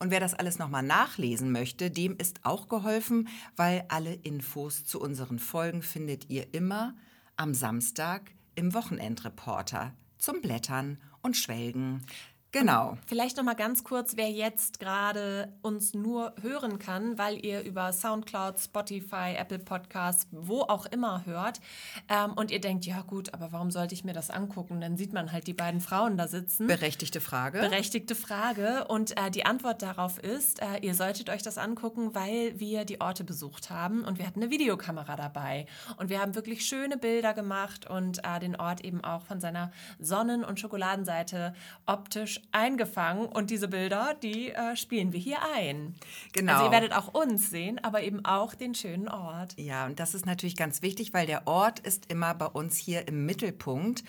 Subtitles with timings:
[0.00, 4.98] Und wer das alles nochmal nachlesen möchte, dem ist auch geholfen, weil alle Infos zu
[4.98, 6.94] unseren Folgen findet ihr immer
[7.36, 12.06] am Samstag im Wochenendreporter zum Blättern und Schwelgen.
[12.52, 12.98] Genau.
[13.06, 17.92] Vielleicht noch mal ganz kurz, wer jetzt gerade uns nur hören kann, weil ihr über
[17.92, 21.60] SoundCloud, Spotify, Apple Podcasts, wo auch immer hört
[22.08, 24.80] ähm, und ihr denkt, ja gut, aber warum sollte ich mir das angucken?
[24.80, 26.66] Dann sieht man halt die beiden Frauen da sitzen.
[26.66, 27.60] Berechtigte Frage.
[27.60, 28.86] Berechtigte Frage.
[28.88, 33.00] Und äh, die Antwort darauf ist, äh, ihr solltet euch das angucken, weil wir die
[33.00, 35.66] Orte besucht haben und wir hatten eine Videokamera dabei.
[35.98, 39.70] Und wir haben wirklich schöne Bilder gemacht und äh, den Ort eben auch von seiner
[40.00, 41.54] Sonnen- und Schokoladenseite
[41.86, 45.94] optisch eingefangen und diese Bilder, die äh, spielen wir hier ein.
[46.32, 46.52] Genau.
[46.54, 49.54] Also ihr werdet auch uns sehen, aber eben auch den schönen Ort.
[49.58, 53.06] Ja, und das ist natürlich ganz wichtig, weil der Ort ist immer bei uns hier
[53.08, 54.04] im Mittelpunkt.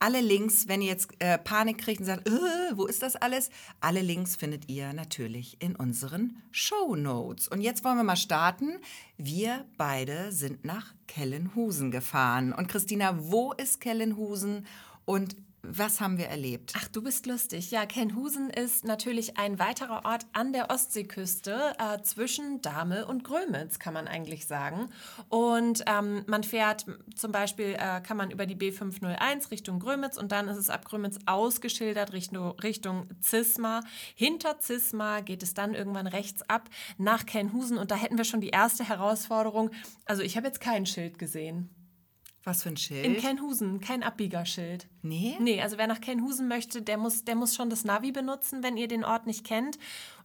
[0.00, 2.32] Alle Links, wenn ihr jetzt äh, Panik kriegt und sagt, äh,
[2.74, 3.48] wo ist das alles?
[3.80, 7.48] Alle Links findet ihr natürlich in unseren Show Notes.
[7.48, 8.78] Und jetzt wollen wir mal starten.
[9.16, 12.52] Wir beide sind nach Kellenhusen gefahren.
[12.52, 14.66] Und Christina, wo ist Kellenhusen
[15.04, 16.72] und was haben wir erlebt?
[16.76, 17.70] Ach, du bist lustig.
[17.70, 23.78] Ja, Kenhusen ist natürlich ein weiterer Ort an der Ostseeküste äh, zwischen Dahme und Grömitz,
[23.78, 24.90] kann man eigentlich sagen.
[25.28, 30.32] Und ähm, man fährt zum Beispiel, äh, kann man über die B501 Richtung Grömitz und
[30.32, 33.80] dann ist es ab Grömitz ausgeschildert Richtung, Richtung Zisma.
[34.14, 36.68] Hinter Zisma geht es dann irgendwann rechts ab
[36.98, 39.70] nach Kenhusen und da hätten wir schon die erste Herausforderung.
[40.04, 41.83] Also ich habe jetzt kein Schild gesehen.
[42.44, 43.04] Was für ein Schild?
[43.06, 44.86] In Kenhusen, kein Abbiegerschild.
[45.00, 45.36] Nee?
[45.40, 48.76] Nee, also wer nach Kenhusen möchte, der muss, der muss schon das Navi benutzen, wenn
[48.76, 49.78] ihr den Ort nicht kennt.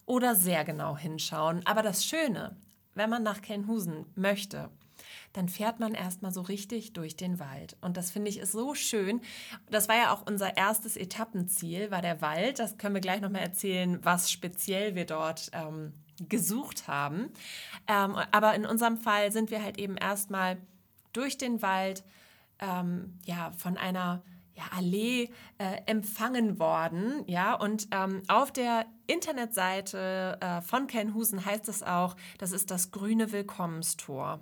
[0.06, 1.62] Oder sehr genau hinschauen.
[1.66, 2.58] Aber das Schöne,
[2.94, 4.70] wenn man nach Kenhusen möchte,
[5.34, 7.78] dann fährt man erstmal so richtig durch den Wald.
[7.82, 9.22] Und das finde ich ist so schön.
[9.70, 12.60] Das war ja auch unser erstes Etappenziel, war der Wald.
[12.60, 15.94] Das können wir gleich nochmal erzählen, was speziell wir dort ähm,
[16.28, 17.30] gesucht haben.
[17.88, 20.58] Ähm, aber in unserem Fall sind wir halt eben erstmal
[21.14, 22.04] durch den Wald
[22.60, 24.24] ähm, ja, von einer
[24.56, 27.24] ja, Allee äh, empfangen worden.
[27.28, 32.92] Ja, und ähm, auf der Internetseite äh, von Kenhusen heißt es auch, das ist das
[32.92, 34.42] grüne Willkommenstor.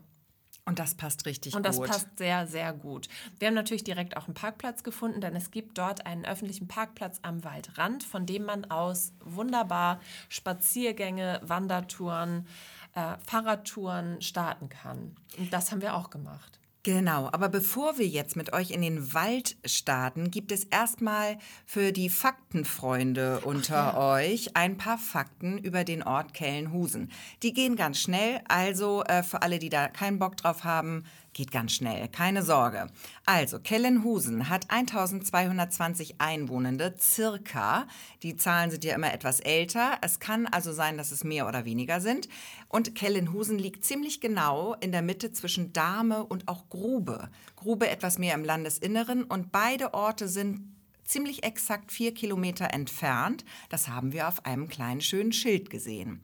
[0.68, 1.58] Und das passt richtig gut.
[1.58, 1.88] Und das gut.
[1.88, 3.08] passt sehr, sehr gut.
[3.40, 7.20] Wir haben natürlich direkt auch einen Parkplatz gefunden, denn es gibt dort einen öffentlichen Parkplatz
[7.22, 12.46] am Waldrand, von dem man aus wunderbar Spaziergänge, Wandertouren,
[12.98, 15.16] äh, Fahrradtouren starten kann.
[15.38, 16.60] Und das haben wir auch gemacht.
[16.82, 21.92] Genau, aber bevor wir jetzt mit euch in den Wald starten, gibt es erstmal für
[21.92, 23.98] die Faktenfreunde unter ja.
[23.98, 27.12] euch ein paar Fakten über den Ort Kellenhusen.
[27.44, 31.04] Die gehen ganz schnell, also äh, für alle, die da keinen Bock drauf haben,
[31.38, 32.88] Geht ganz schnell, keine Sorge.
[33.28, 37.88] Also, Kellenhusen hat 1220 Einwohnende, circa.
[38.24, 40.00] Die Zahlen sind ja immer etwas älter.
[40.02, 42.28] Es kann also sein, dass es mehr oder weniger sind.
[42.70, 47.30] Und Kellenhusen liegt ziemlich genau in der Mitte zwischen Dahme und auch Grube.
[47.56, 53.46] Grube etwas mehr im Landesinneren und beide Orte sind ziemlich exakt vier Kilometer entfernt.
[53.70, 56.20] Das haben wir auf einem kleinen schönen Schild gesehen.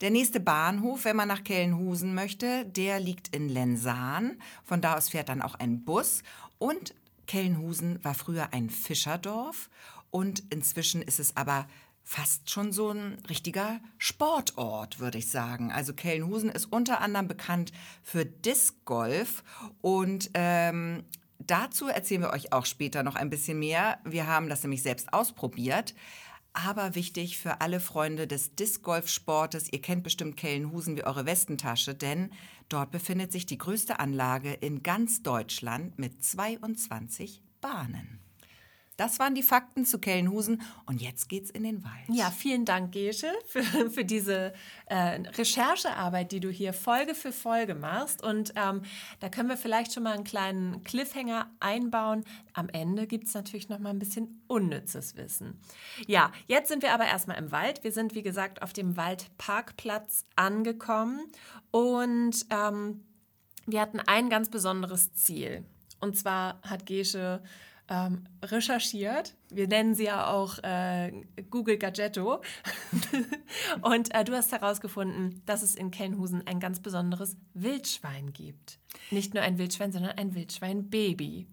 [0.00, 4.40] Der nächste Bahnhof, wenn man nach Kellenhusen möchte, der liegt in Lensahn.
[4.62, 6.22] Von da aus fährt dann auch ein Bus.
[6.58, 6.94] Und
[7.26, 9.68] Kellenhusen war früher ein Fischerdorf
[10.10, 11.66] und inzwischen ist es aber
[12.02, 15.70] fast schon so ein richtiger Sportort, würde ich sagen.
[15.70, 17.72] Also Kellenhusen ist unter anderem bekannt
[18.02, 19.44] für Disc Golf
[19.82, 21.04] und ähm,
[21.38, 23.98] dazu erzählen wir euch auch später noch ein bisschen mehr.
[24.04, 25.94] Wir haben das nämlich selbst ausprobiert
[26.52, 29.72] aber wichtig für alle Freunde des Disc-Golf-Sportes.
[29.72, 32.30] Ihr kennt bestimmt Kellenhusen wie eure Westentasche, denn
[32.68, 38.20] dort befindet sich die größte Anlage in ganz Deutschland mit 22 Bahnen.
[38.98, 41.94] Das waren die Fakten zu Kellenhusen und jetzt geht's in den Wald.
[42.08, 44.52] Ja, vielen Dank, Gesche, für, für diese
[44.86, 48.24] äh, Recherchearbeit, die du hier Folge für Folge machst.
[48.24, 48.82] Und ähm,
[49.20, 52.24] da können wir vielleicht schon mal einen kleinen Cliffhanger einbauen.
[52.54, 55.60] Am Ende gibt es natürlich noch mal ein bisschen unnützes Wissen.
[56.08, 57.84] Ja, jetzt sind wir aber erstmal im Wald.
[57.84, 61.20] Wir sind, wie gesagt, auf dem Waldparkplatz angekommen
[61.70, 63.04] und ähm,
[63.66, 65.64] wir hatten ein ganz besonderes Ziel.
[66.00, 67.42] Und zwar hat Gesche
[67.88, 69.34] ähm, recherchiert.
[69.50, 71.12] Wir nennen sie ja auch äh,
[71.50, 72.40] Google Gadgetto.
[73.82, 78.78] und äh, du hast herausgefunden, dass es in Kenhusen ein ganz besonderes Wildschwein gibt.
[79.10, 81.46] Nicht nur ein Wildschwein, sondern ein Wildschweinbaby.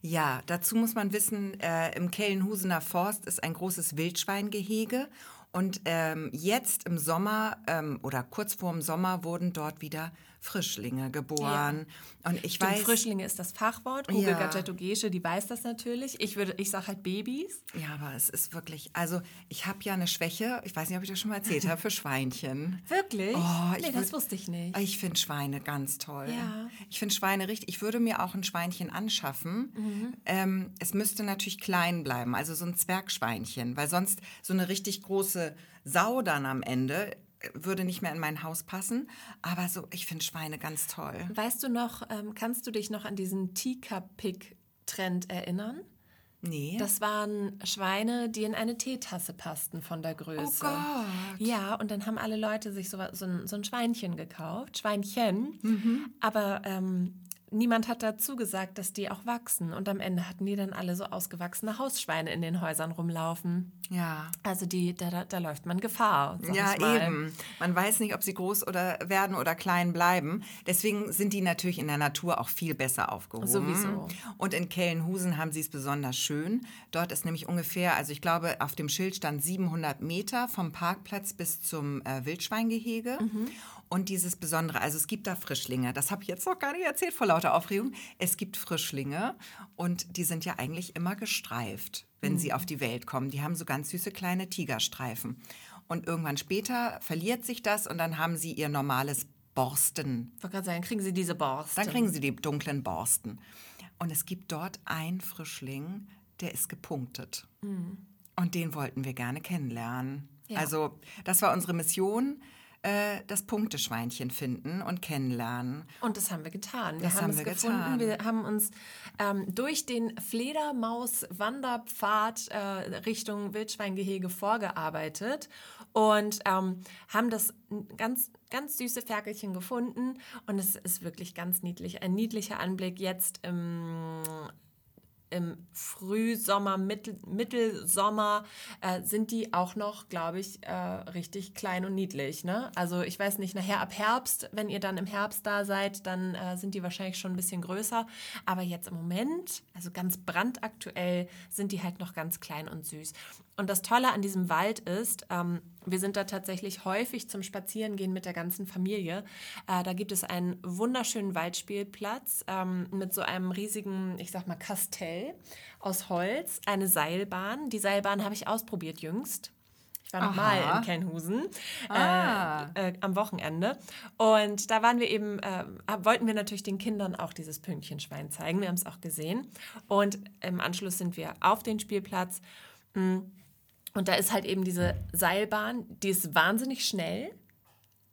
[0.00, 5.08] Ja, dazu muss man wissen, äh, im Kellenhusener Forst ist ein großes Wildschweingehege
[5.52, 11.10] und ähm, jetzt im Sommer ähm, oder kurz vor dem Sommer wurden dort wieder Frischlinge
[11.10, 11.86] geboren.
[12.24, 12.30] Ja.
[12.30, 12.80] Und ich Stimmt, weiß.
[12.82, 14.08] Frischlinge ist das Fachwort.
[14.08, 14.38] Google ja.
[14.38, 16.20] Gadgetogese, die weiß das natürlich.
[16.20, 17.62] Ich würde, ich sage halt Babys.
[17.74, 21.04] Ja, aber es ist wirklich, also ich habe ja eine Schwäche, ich weiß nicht, ob
[21.04, 22.82] ich das schon mal erzählt habe, für Schweinchen.
[22.88, 23.36] Wirklich?
[23.36, 24.78] Oh, nee, das wusste ich nicht.
[24.78, 26.28] Ich finde Schweine ganz toll.
[26.28, 26.68] Ja.
[26.90, 29.72] Ich finde Schweine richtig, ich würde mir auch ein Schweinchen anschaffen.
[29.76, 30.14] Mhm.
[30.24, 35.02] Ähm, es müsste natürlich klein bleiben, also so ein Zwergschweinchen, weil sonst so eine richtig
[35.02, 35.54] große
[35.84, 37.16] Sau dann am Ende
[37.54, 39.08] würde nicht mehr in mein Haus passen.
[39.42, 41.14] Aber so, ich finde Schweine ganz toll.
[41.32, 45.80] Weißt du noch, ähm, kannst du dich noch an diesen Teacup-Pig-Trend erinnern?
[46.40, 46.76] Nee.
[46.78, 50.64] Das waren Schweine, die in eine Teetasse passten von der Größe.
[50.64, 51.40] Oh Gott.
[51.40, 55.58] Ja, und dann haben alle Leute sich so, so, ein, so ein Schweinchen gekauft, Schweinchen.
[55.62, 56.14] Mhm.
[56.20, 57.14] Aber ähm,
[57.50, 59.72] niemand hat dazu gesagt, dass die auch wachsen.
[59.72, 63.72] Und am Ende hatten die dann alle so ausgewachsene Hausschweine in den Häusern rumlaufen.
[63.90, 64.30] Ja.
[64.42, 66.38] Also die, da, da, läuft man Gefahr.
[66.52, 67.32] Ja, eben.
[67.58, 70.42] Man weiß nicht, ob sie groß oder werden oder klein bleiben.
[70.66, 73.48] Deswegen sind die natürlich in der Natur auch viel besser aufgehoben.
[73.48, 74.08] Sowieso.
[74.36, 76.66] Und in Kellenhusen haben sie es besonders schön.
[76.90, 81.32] Dort ist nämlich ungefähr, also ich glaube, auf dem Schild stand 700 Meter vom Parkplatz
[81.32, 83.18] bis zum äh, Wildschweingehege.
[83.20, 83.48] Mhm.
[83.90, 86.84] Und dieses Besondere, also es gibt da Frischlinge, das habe ich jetzt noch gar nicht
[86.84, 87.92] erzählt vor lauter Aufregung.
[88.18, 89.34] Es gibt Frischlinge
[89.76, 92.06] und die sind ja eigentlich immer gestreift.
[92.20, 93.30] wenn sie auf die Welt kommen.
[93.30, 95.40] Die haben so ganz süße kleine Tigerstreifen.
[95.86, 100.32] Und irgendwann später verliert sich das und dann haben sie ihr normales Borsten.
[100.36, 101.82] Ich wollte gerade sagen, kriegen Sie diese Borsten.
[101.82, 103.40] Dann kriegen sie die dunklen Borsten.
[103.98, 106.06] Und es gibt dort einen Frischling,
[106.40, 107.46] der ist gepunktet.
[108.36, 110.28] Und den wollten wir gerne kennenlernen.
[110.48, 110.58] Ja.
[110.60, 112.42] Also das war unsere Mission,
[112.82, 115.84] äh, das Punkteschweinchen finden und kennenlernen.
[116.00, 116.96] Und das haben wir getan.
[116.96, 117.76] Wir Das haben, haben es wir gefunden.
[117.78, 118.00] getan.
[118.00, 118.70] Wir haben uns
[119.18, 122.58] ähm, durch den Fledermaus-Wanderpfad äh,
[123.06, 125.48] Richtung Wildschweingehege vorgearbeitet
[125.92, 127.54] und ähm, haben das
[127.96, 130.18] ganz, ganz süße Ferkelchen gefunden.
[130.46, 132.02] Und es ist wirklich ganz niedlich.
[132.02, 134.22] Ein niedlicher Anblick jetzt im
[135.30, 138.44] im Frühsommer, Mittel, Mittelsommer
[138.80, 142.44] äh, sind die auch noch, glaube ich, äh, richtig klein und niedlich.
[142.44, 142.70] Ne?
[142.74, 146.34] Also ich weiß nicht, nachher ab Herbst, wenn ihr dann im Herbst da seid, dann
[146.34, 148.06] äh, sind die wahrscheinlich schon ein bisschen größer.
[148.46, 153.12] Aber jetzt im Moment, also ganz brandaktuell, sind die halt noch ganz klein und süß.
[153.56, 158.12] Und das Tolle an diesem Wald ist, ähm, wir sind da tatsächlich häufig zum Spazierengehen
[158.12, 159.24] mit der ganzen Familie.
[159.66, 164.56] Äh, da gibt es einen wunderschönen Waldspielplatz ähm, mit so einem riesigen, ich sag mal,
[164.56, 165.34] Kastell
[165.80, 167.70] aus Holz, eine Seilbahn.
[167.70, 169.52] Die Seilbahn habe ich ausprobiert jüngst.
[170.08, 171.48] Ich war nochmal in Kelnhusen
[171.90, 172.70] Ah.
[172.74, 173.76] äh, äh, am Wochenende.
[174.16, 175.64] Und da waren wir eben, äh,
[176.02, 178.62] wollten wir natürlich den Kindern auch dieses Pünktchenschwein zeigen.
[178.62, 179.46] Wir haben es auch gesehen.
[179.86, 182.40] Und im Anschluss sind wir auf den Spielplatz.
[182.94, 183.18] Mm.
[183.94, 187.30] Und da ist halt eben diese Seilbahn, die ist wahnsinnig schnell.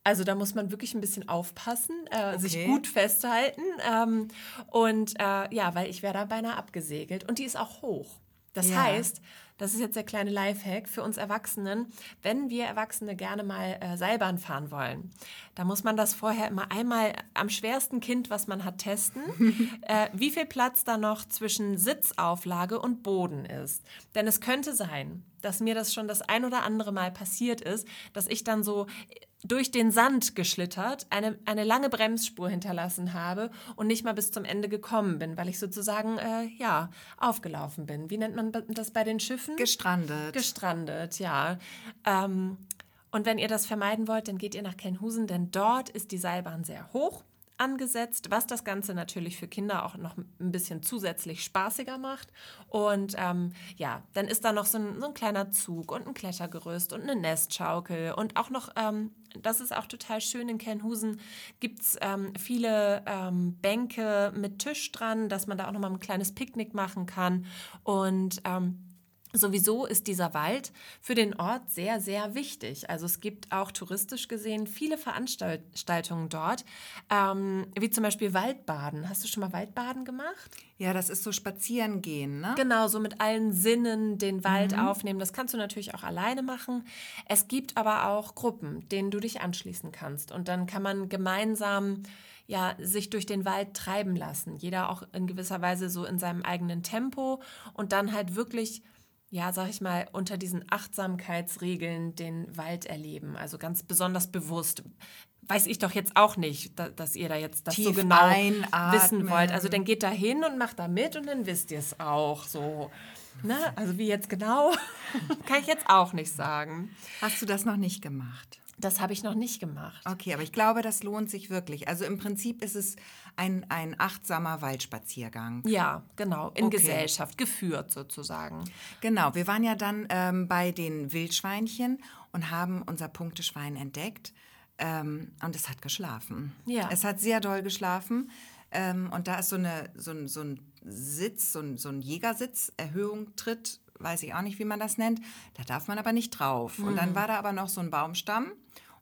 [0.04, 2.66] Also da muss man wirklich ein bisschen aufpassen, äh, sich Okay.
[2.68, 3.62] gut festhalten.
[3.92, 4.28] Ähm,
[4.72, 7.28] und äh, ja, weil ich wäre da beinahe abgesegelt.
[7.28, 8.20] Und die ist auch hoch.
[8.54, 8.84] Das Ja.
[8.84, 9.22] heißt,
[9.58, 11.88] das ist jetzt der kleine Lifehack für uns Erwachsenen,
[12.22, 15.12] wenn wir Erwachsene gerne mal äh, Seilbahn fahren wollen,
[15.56, 19.24] da muss man das vorher immer einmal am schwersten Kind, was man hat, testen,
[19.84, 23.84] äh, wie viel Platz da noch zwischen Sitzauflage und Boden ist.
[24.16, 27.88] Denn es könnte sein, dass mir das schon das ein oder andere Mal passiert ist,
[28.14, 28.88] dass ich dann so
[29.48, 34.46] durch den Sand geschlittert, eine, eine lange Bremsspur hinterlassen habe und nicht mal bis zum
[34.46, 38.10] Ende gekommen bin, weil ich sozusagen, äh, ja, aufgelaufen bin.
[38.10, 39.56] Wie nennt man das bei den Schiffen?
[39.56, 40.34] Gestrandet.
[40.34, 41.58] Gestrandet, ja.
[42.06, 42.58] Ähm,
[43.12, 46.18] und wenn ihr das vermeiden wollt, dann geht ihr nach Kelnhusen, denn dort ist die
[46.18, 47.24] Seilbahn sehr hoch
[47.58, 52.32] angesetzt, was das Ganze natürlich für Kinder auch noch ein bisschen zusätzlich spaßiger macht.
[52.68, 56.14] Und ähm, ja, dann ist da noch so ein, so ein kleiner Zug und ein
[56.14, 61.20] Klettergerüst und eine Nestschaukel und auch noch, ähm, das ist auch total schön in Kelnhusen,
[61.60, 65.92] gibt es ähm, viele ähm, Bänke mit Tisch dran, dass man da auch noch mal
[65.92, 67.46] ein kleines Picknick machen kann.
[67.84, 68.95] Und ähm,
[69.36, 72.90] Sowieso ist dieser Wald für den Ort sehr, sehr wichtig.
[72.90, 76.66] Also es gibt auch touristisch gesehen viele Veranstaltungen dort,
[77.10, 79.10] ähm, wie zum Beispiel Waldbaden.
[79.10, 80.52] Hast du schon mal Waldbaden gemacht?
[80.78, 82.54] Ja, das ist so spazieren gehen, ne?
[82.58, 85.20] Genau, so mit allen Sinnen den Wald aufnehmen.
[85.20, 86.86] Das kannst du natürlich auch alleine machen.
[87.28, 90.32] Es gibt aber auch Gruppen, denen du dich anschließen kannst.
[90.32, 92.04] Und dann kann man gemeinsam
[92.48, 94.56] ja, sich durch den Wald treiben lassen.
[94.56, 97.42] Jeder auch in gewisser Weise so in seinem eigenen Tempo
[97.74, 98.84] und dann halt wirklich
[99.36, 103.36] ja, sag ich mal, unter diesen Achtsamkeitsregeln den Wald erleben.
[103.36, 104.82] Also ganz besonders bewusst.
[105.42, 108.16] Weiß ich doch jetzt auch nicht, da, dass ihr da jetzt das so Tief genau
[108.16, 108.94] einatmen.
[108.94, 109.52] wissen wollt.
[109.52, 112.46] Also dann geht da hin und macht da mit und dann wisst ihr es auch
[112.46, 112.90] so.
[113.44, 113.58] Ne?
[113.76, 114.72] Also wie jetzt genau,
[115.46, 116.96] kann ich jetzt auch nicht sagen.
[117.20, 118.62] Hast du das noch nicht gemacht?
[118.78, 120.02] Das habe ich noch nicht gemacht.
[120.06, 121.88] Okay, aber ich glaube, das lohnt sich wirklich.
[121.88, 122.98] Also im Prinzip ist es
[123.38, 125.64] ein, ein achtsamer Waldspaziergang.
[125.66, 126.78] Ja, genau, in Okay.
[126.78, 128.66] Gesellschaft, geführt sozusagen.
[129.02, 132.00] Genau, wir waren ja dann ähm, bei den Wildschweinchen
[132.34, 134.34] und haben unser Punkteschwein entdeckt.
[134.78, 136.54] Ähm, und es hat geschlafen.
[136.66, 136.90] Ja.
[136.92, 138.30] Es hat sehr doll geschlafen.
[138.72, 142.02] Ähm, und da ist so, eine, so, ein, so ein Sitz, so ein, so ein
[142.02, 145.20] Jägersitz, Erhöhung tritt, weiß ich auch nicht, wie man das nennt.
[145.56, 146.80] Da darf man aber nicht drauf.
[146.80, 148.52] Und dann war da aber noch so ein Baumstamm.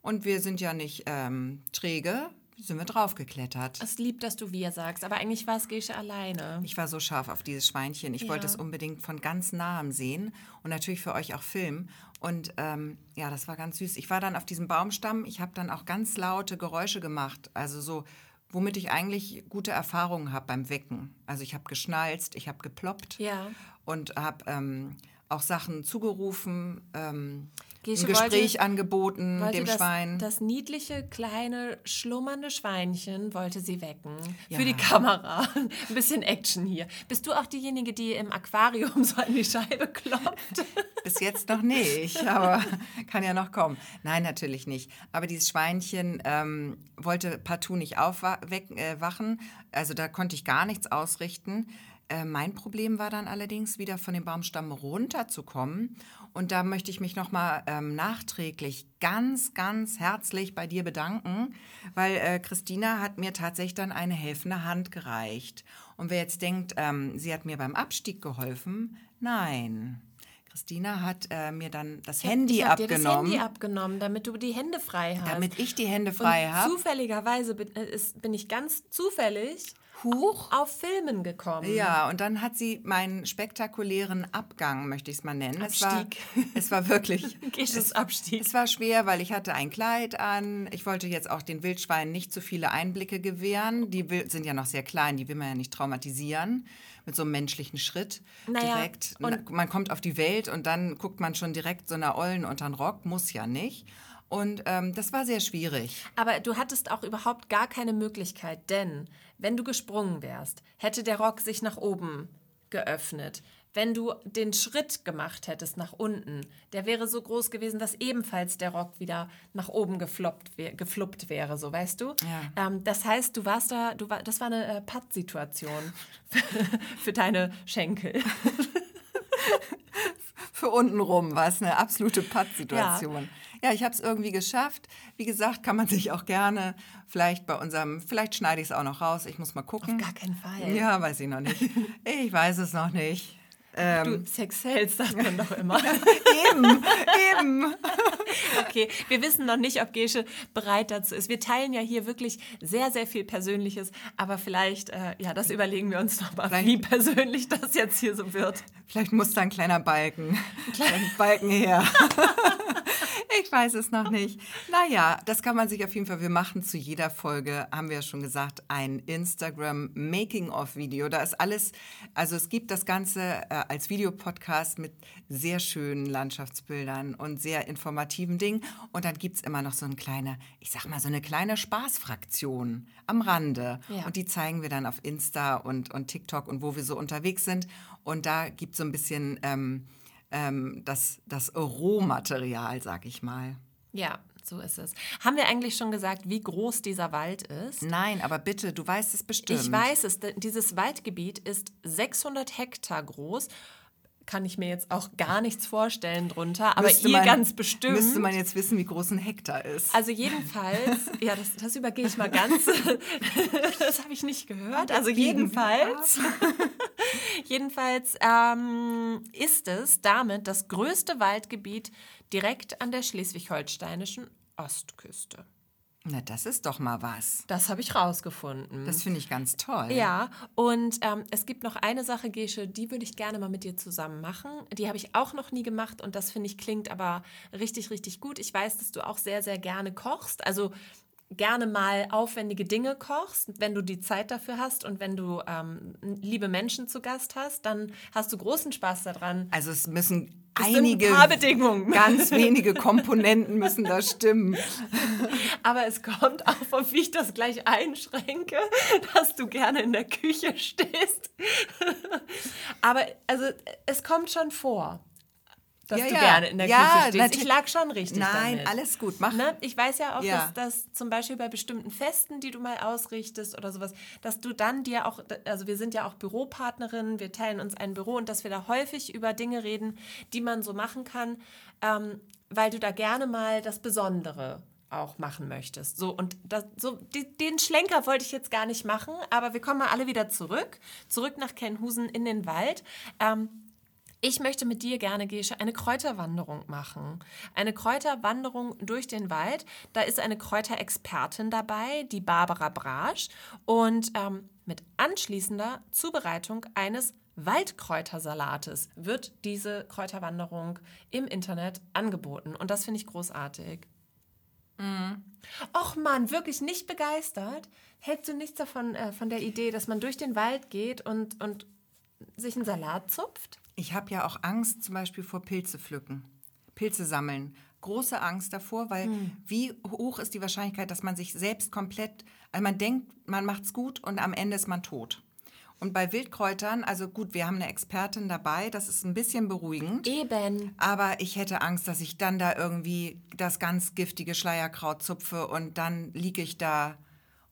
[0.01, 3.81] Und wir sind ja nicht ähm, träge, sind wir draufgeklettert.
[3.81, 6.59] Es liebt, dass du wir sagst, aber eigentlich war es Gesche alleine.
[6.63, 8.13] Ich war so scharf auf dieses Schweinchen.
[8.13, 8.53] Ich wollte Ja.
[8.53, 11.89] es unbedingt von ganz nahem sehen und natürlich für euch auch filmen.
[12.19, 13.97] Und ähm, ja, das war ganz süß.
[13.97, 15.25] Ich war dann auf diesem Baumstamm.
[15.25, 17.49] Ich habe dann auch ganz laute Geräusche gemacht.
[17.53, 18.03] Also so,
[18.49, 21.15] womit ich eigentlich gute Erfahrungen habe beim Wecken.
[21.25, 23.47] Also ich habe geschnalzt, ich habe geploppt Ja.
[23.85, 24.95] Und habe ähm,
[25.29, 27.49] auch Sachen zugerufen, ähm,
[27.83, 30.17] Gesche ein Gespräch wollte- angeboten wollte dem das, Schwein.
[30.17, 34.15] Das niedliche, kleine, schlummernde Schweinchen wollte sie wecken.
[34.47, 34.57] Ja.
[34.57, 35.41] Für die Kamera.
[35.55, 36.87] Ein bisschen Action hier.
[37.09, 40.63] Bist du auch diejenige, die im Aquarium so an die Scheibe klopft?
[41.03, 42.63] Bis jetzt noch nicht, aber
[43.11, 43.75] kann ja noch kommen.
[44.03, 44.89] Nein, natürlich nicht.
[45.11, 48.77] Aber dieses Schweinchen ähm, wollte partout nicht aufwachen.
[48.77, 51.67] Äh, also da konnte ich gar nichts ausrichten.
[52.13, 55.97] Äh, mein Problem war dann allerdings, wieder von dem Baumstamm runterzukommen.
[56.31, 61.55] Und da möchte ich mich nochmal ähm, nachträglich ganz, ganz herzlich bei dir bedanken,
[61.95, 65.63] weil äh, Christina hat mir tatsächlich dann eine helfende Hand gereicht.
[65.97, 70.01] Und wer jetzt denkt, ähm, sie hat mir beim Abstieg geholfen, nein.
[70.49, 73.01] Christina hat äh, mir dann das Handy ich hab abgenommen.
[73.01, 75.31] Dir das Handy abgenommen, damit du die Hände frei hast.
[75.31, 76.69] Damit ich die Hände frei habe.
[76.69, 80.51] Zufälligerweise bin, äh, ist, bin ich ganz zufällig Huch.
[80.51, 81.73] auf Filmen gekommen.
[81.73, 85.61] Ja, und dann hat sie meinen spektakulären Abgang, möchte ich es mal nennen.
[85.61, 86.17] Abstieg.
[86.35, 87.37] Es war, es war wirklich.
[87.57, 88.41] es, Abstieg.
[88.41, 90.69] Es war schwer, weil ich hatte ein Kleid an.
[90.71, 93.89] Ich wollte jetzt auch den Wildschweinen nicht zu viele Einblicke gewähren.
[93.91, 96.65] Die sind ja noch sehr klein, die will man ja nicht traumatisieren
[97.05, 99.15] mit so einem menschlichen Schritt naja, direkt.
[99.19, 102.45] Und man kommt auf die Welt und dann guckt man schon direkt so einer Ollen
[102.45, 103.85] unter den Rock, muss ja nicht.
[104.29, 106.03] Und ähm, das war sehr schwierig.
[106.15, 109.07] Aber du hattest auch überhaupt gar keine Möglichkeit, denn
[109.43, 112.29] wenn du gesprungen wärst, hätte der Rock sich nach oben
[112.69, 113.43] geöffnet.
[113.73, 118.57] Wenn du den Schritt gemacht hättest nach unten, der wäre so groß gewesen, dass ebenfalls
[118.57, 122.15] der Rock wieder nach oben gefloppt, gefluppt wäre, so weißt du.
[122.55, 122.67] Ja.
[122.67, 125.91] Ähm, das heißt, du warst da, du war, das war eine äh, Patt-Situation
[126.99, 128.23] für deine Schenkel.
[130.53, 133.23] für unten rum war es eine absolute Patt-Situation.
[133.23, 133.52] Ja.
[133.63, 134.87] Ja, ich habe es irgendwie geschafft.
[135.15, 136.75] Wie gesagt, kann man sich auch gerne
[137.07, 139.95] vielleicht bei unserem, vielleicht schneide ich es auch noch raus, ich muss mal gucken.
[139.95, 140.75] Auf gar keinen Fall.
[140.75, 141.61] Ja, weiß ich noch nicht.
[142.03, 143.37] Ich weiß es noch nicht.
[143.75, 145.79] Ähm, du, Sex hältst, sagt man doch immer.
[146.51, 146.83] eben,
[147.31, 147.75] eben.
[148.59, 151.29] okay, wir wissen noch nicht, ob Gesche bereit dazu ist.
[151.29, 155.89] Wir teilen ja hier wirklich sehr, sehr viel Persönliches, aber vielleicht, äh, ja, das überlegen
[155.89, 158.63] wir uns noch mal, wie persönlich das jetzt hier so wird.
[158.87, 160.37] Vielleicht muss da ein kleiner Balken,
[160.79, 161.83] ein Balken her.
[163.41, 164.39] Ich weiß es noch nicht.
[164.69, 166.21] Naja, das kann man sich auf jeden Fall.
[166.21, 171.09] Wir machen zu jeder Folge, haben wir ja schon gesagt, ein Instagram Making-of-Video.
[171.09, 171.71] Da ist alles,
[172.13, 174.93] also es gibt das Ganze äh, als Videopodcast mit
[175.29, 178.63] sehr schönen Landschaftsbildern und sehr informativen Dingen.
[178.91, 181.57] Und dann gibt es immer noch so eine kleine, ich sag mal, so eine kleine
[181.57, 183.79] Spaßfraktion am Rande.
[183.89, 184.05] Ja.
[184.05, 187.45] Und die zeigen wir dann auf Insta und, und TikTok und wo wir so unterwegs
[187.45, 187.67] sind.
[188.03, 189.39] Und da gibt es so ein bisschen.
[189.43, 189.85] Ähm,
[190.33, 193.55] ähm, das, das Rohmaterial, sag ich mal.
[193.93, 194.93] Ja, so ist es.
[195.21, 197.83] Haben wir eigentlich schon gesagt, wie groß dieser Wald ist?
[197.83, 199.61] Nein, aber bitte, du weißt es bestimmt.
[199.61, 200.19] Ich weiß es.
[200.35, 203.47] Dieses Waldgebiet ist 600 Hektar groß
[204.25, 207.95] kann ich mir jetzt auch gar nichts vorstellen drunter, aber müsste ihr man, ganz bestimmt.
[207.95, 209.93] Müsste man jetzt wissen, wie groß ein Hektar ist.
[209.93, 212.65] Also jedenfalls, ja, das, das übergehe ich mal ganz.
[213.79, 214.91] das habe ich nicht gehört.
[214.91, 216.19] Also jedenfalls,
[217.45, 221.91] jedenfalls ähm, ist es damit das größte Waldgebiet
[222.31, 225.45] direkt an der schleswig-holsteinischen Ostküste.
[226.05, 227.45] Na, das ist doch mal was.
[227.47, 228.85] Das habe ich rausgefunden.
[228.85, 229.89] Das finde ich ganz toll.
[229.91, 233.63] Ja, und ähm, es gibt noch eine Sache, Gesche, die würde ich gerne mal mit
[233.63, 234.51] dir zusammen machen.
[234.73, 238.19] Die habe ich auch noch nie gemacht und das finde ich klingt aber richtig, richtig
[238.19, 238.37] gut.
[238.37, 240.45] Ich weiß, dass du auch sehr, sehr gerne kochst.
[240.45, 240.71] Also
[241.31, 245.95] gerne mal aufwendige Dinge kochst, wenn du die Zeit dafür hast und wenn du ähm,
[246.01, 249.47] liebe Menschen zu Gast hast, dann hast du großen Spaß daran.
[249.51, 251.91] Also es müssen einige Bedingungen.
[251.91, 254.55] ganz wenige Komponenten müssen da stimmen.
[255.63, 258.57] Aber es kommt auch von, wie ich das gleich einschränke,
[259.13, 261.31] dass du gerne in der Küche stehst.
[262.81, 263.45] Aber also
[263.85, 265.03] es kommt schon vor
[265.87, 266.19] dass ja, du ja.
[266.19, 267.35] gerne in der ja, Küche stehst.
[267.35, 268.67] Ich lag schon richtig Nein, damit.
[268.67, 269.33] alles gut, mach.
[269.33, 269.57] Ne?
[269.59, 273.57] Ich weiß ja auch, dass das zum Beispiel bei bestimmten Festen, die du mal ausrichtest
[273.57, 277.59] oder sowas, dass du dann dir auch, also wir sind ja auch Büropartnerinnen, wir teilen
[277.59, 279.97] uns ein Büro und dass wir da häufig über Dinge reden,
[280.33, 281.37] die man so machen kann,
[281.81, 285.97] ähm, weil du da gerne mal das Besondere auch machen möchtest.
[285.97, 289.59] So, und das, so, die, den Schlenker wollte ich jetzt gar nicht machen, aber wir
[289.59, 292.83] kommen mal alle wieder zurück, zurück nach Kenhusen in den Wald.
[293.19, 293.49] Ähm,
[294.23, 297.19] ich möchte mit dir gerne, Gesche, eine Kräuterwanderung machen.
[297.55, 299.65] Eine Kräuterwanderung durch den Wald.
[299.91, 303.27] Da ist eine Kräuterexpertin dabei, die Barbara Brasch.
[303.65, 310.79] Und ähm, mit anschließender Zubereitung eines Waldkräutersalates wird diese Kräuterwanderung
[311.11, 312.55] im Internet angeboten.
[312.55, 313.87] Und das finde ich großartig.
[314.77, 315.21] Mhm.
[315.75, 317.67] Och man, wirklich nicht begeistert?
[317.99, 321.43] Hältst du nichts davon, äh, von der Idee, dass man durch den Wald geht und,
[321.43, 321.65] und
[322.37, 323.59] sich einen Salat zupft?
[323.75, 326.23] Ich habe ja auch Angst zum Beispiel vor Pilze pflücken,
[326.75, 327.55] Pilze sammeln.
[327.81, 329.31] Große Angst davor, weil hm.
[329.45, 333.73] wie hoch ist die Wahrscheinlichkeit, dass man sich selbst komplett, also man denkt, man macht's
[333.73, 335.21] gut und am Ende ist man tot.
[335.83, 340.07] Und bei Wildkräutern, also gut, wir haben eine Expertin dabei, das ist ein bisschen beruhigend.
[340.07, 340.73] Eben.
[340.77, 345.77] Aber ich hätte Angst, dass ich dann da irgendwie das ganz giftige Schleierkraut zupfe und
[345.77, 346.97] dann liege ich da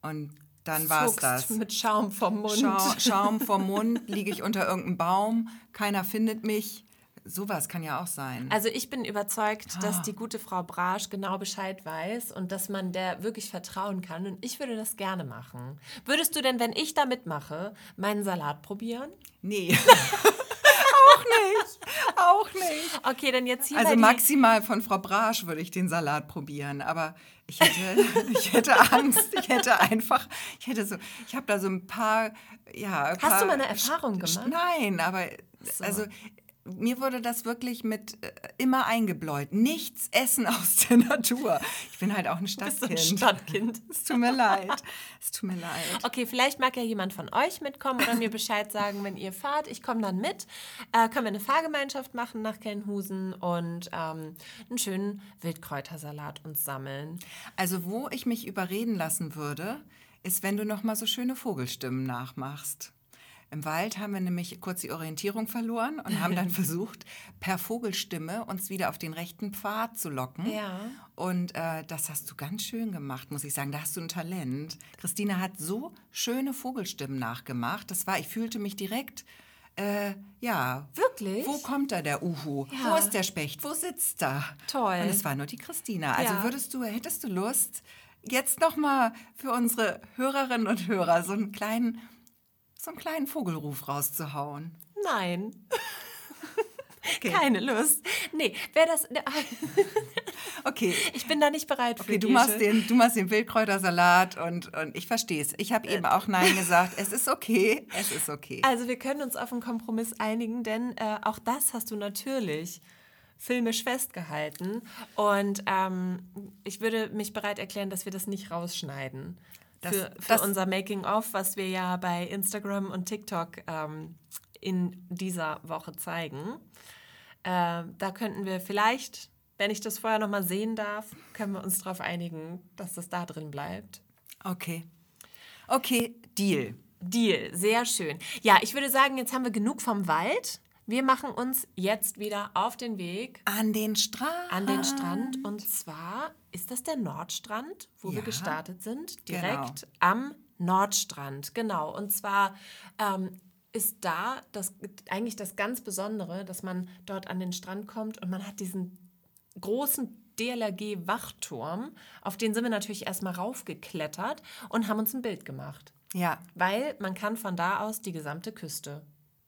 [0.01, 0.31] und
[0.63, 1.49] dann war es das.
[1.49, 2.57] mit Schaum vom Mund.
[2.59, 6.85] Schau, Schaum vom Mund, liege ich unter irgendeinem Baum, keiner findet mich.
[7.23, 8.49] Sowas kann ja auch sein.
[8.51, 9.79] Also ich bin überzeugt, Ah.
[9.81, 14.25] dass die gute Frau Brasch genau Bescheid weiß und dass man der wirklich vertrauen kann.
[14.25, 15.79] Und ich würde das gerne machen.
[16.05, 19.09] Würdest du denn, wenn ich da mitmache, meinen Salat probieren?
[19.43, 19.77] nee.
[21.13, 21.79] auch nicht.
[22.17, 23.01] Auch nicht.
[23.03, 27.15] Okay, dann jetzt hier Also maximal von Frau Brasch würde ich den Salat probieren, aber
[27.51, 29.29] ich hätte, ich hätte Angst.
[29.37, 30.27] Ich hätte einfach,
[30.59, 30.95] ich hätte so,
[31.27, 32.31] ich habe da so ein paar,
[32.73, 33.03] ja.
[33.03, 34.47] ein Hast paar du mal eine Erfahrung gemacht?
[34.47, 35.27] Nein, aber
[35.61, 35.83] So.
[35.83, 36.05] also
[36.63, 39.51] mir wurde das wirklich mit äh, immer eingebläut.
[39.51, 41.59] Nichts essen aus der Natur.
[41.91, 43.19] Ich bin halt auch ein bist du ein Stadtkind.
[43.19, 43.81] Stadtkind.
[43.91, 44.83] Es tut mir leid.
[45.21, 45.99] Es tut mir leid.
[46.03, 49.67] Okay, vielleicht mag ja jemand von euch mitkommen oder mir Bescheid sagen, wenn ihr fahrt.
[49.67, 50.47] Ich komme dann mit.
[50.91, 54.35] Äh, können wir eine Fahrgemeinschaft machen nach Kelnhusen und ähm,
[54.69, 57.19] einen schönen Wildkräutersalat uns sammeln.
[57.55, 59.81] Also wo ich mich überreden lassen würde,
[60.23, 62.93] ist, wenn du noch mal so schöne Vogelstimmen nachmachst.
[63.51, 67.05] Im Wald haben wir nämlich kurz die Orientierung verloren und haben dann versucht,
[67.39, 70.49] per Vogelstimme uns wieder auf den rechten Pfad zu locken.
[70.49, 70.79] Ja.
[71.15, 73.71] Und äh, das hast du ganz schön gemacht, muss ich sagen.
[73.71, 74.77] Da hast du ein Talent.
[74.97, 77.91] Christina hat so schöne Vogelstimmen nachgemacht.
[77.91, 79.25] Das war, ich fühlte mich direkt,
[79.75, 80.87] äh, ja.
[80.95, 81.45] Wirklich?
[81.45, 82.65] Wo kommt da der Uhu?
[82.71, 82.91] Ja.
[82.91, 83.63] Wo ist der Specht?
[83.63, 84.43] Wo sitzt da?
[84.67, 84.99] Toll.
[85.03, 86.13] Und es war nur die Christina.
[86.15, 86.43] Also Ja.
[86.43, 87.83] würdest du, hättest du Lust,
[88.23, 91.99] jetzt noch mal für unsere Hörerinnen und Hörer so einen kleinen,
[92.81, 94.71] so einen kleinen Vogelruf rauszuhauen?
[95.03, 95.55] Nein.
[97.21, 98.05] Keine Lust.
[98.33, 99.07] Nee, wer das.
[100.63, 100.93] Okay.
[101.13, 102.03] Ich bin da nicht bereit für.
[102.03, 105.53] Okay, du machst, den, du machst den Wildkräutersalat und, und ich verstehe es.
[105.57, 106.93] Ich habe eben auch Nein gesagt.
[106.97, 107.87] Es ist okay.
[107.97, 108.61] Es ist okay.
[108.63, 112.81] Also, wir können uns auf einen Kompromiss einigen, denn äh, auch das hast du natürlich
[113.37, 114.83] filmisch festgehalten.
[115.15, 116.19] Und ähm,
[116.63, 119.37] ich würde mich bereit erklären, dass wir das nicht rausschneiden.
[119.81, 124.15] Das- für für das- unser Making-of, was wir ja bei Instagram und TikTok ähm,
[124.59, 126.59] in dieser Woche zeigen.
[127.43, 131.63] Äh, da könnten wir vielleicht, wenn ich das vorher noch mal sehen darf, können wir
[131.63, 134.01] uns darauf einigen, dass das da drin bleibt.
[134.43, 134.85] Okay.
[135.67, 136.75] Okay, Deal.
[136.99, 138.19] Deal, sehr schön.
[138.43, 140.60] Ja, ich würde sagen, jetzt haben wir genug vom Wald.
[140.87, 144.51] Wir machen uns jetzt wieder auf den Weg An den Strand.
[144.51, 145.45] an den Strand.
[145.45, 148.23] Und zwar ist das der Nordstrand, wo wir Ja.
[148.25, 149.25] gestartet sind.
[149.25, 149.39] Genau.
[149.41, 151.95] Direkt am Nordstrand, genau.
[151.95, 152.55] Und zwar
[152.99, 153.39] ähm,
[153.73, 154.73] ist da das,
[155.09, 158.97] eigentlich das ganz Besondere, dass man dort an den Strand kommt und man hat diesen
[159.59, 161.91] großen DLRG-Wachturm.
[162.21, 165.93] Auf den sind wir natürlich erstmal raufgeklettert und haben uns ein Bild gemacht.
[166.13, 169.05] Ja, Weil man kann von da aus die gesamte Küste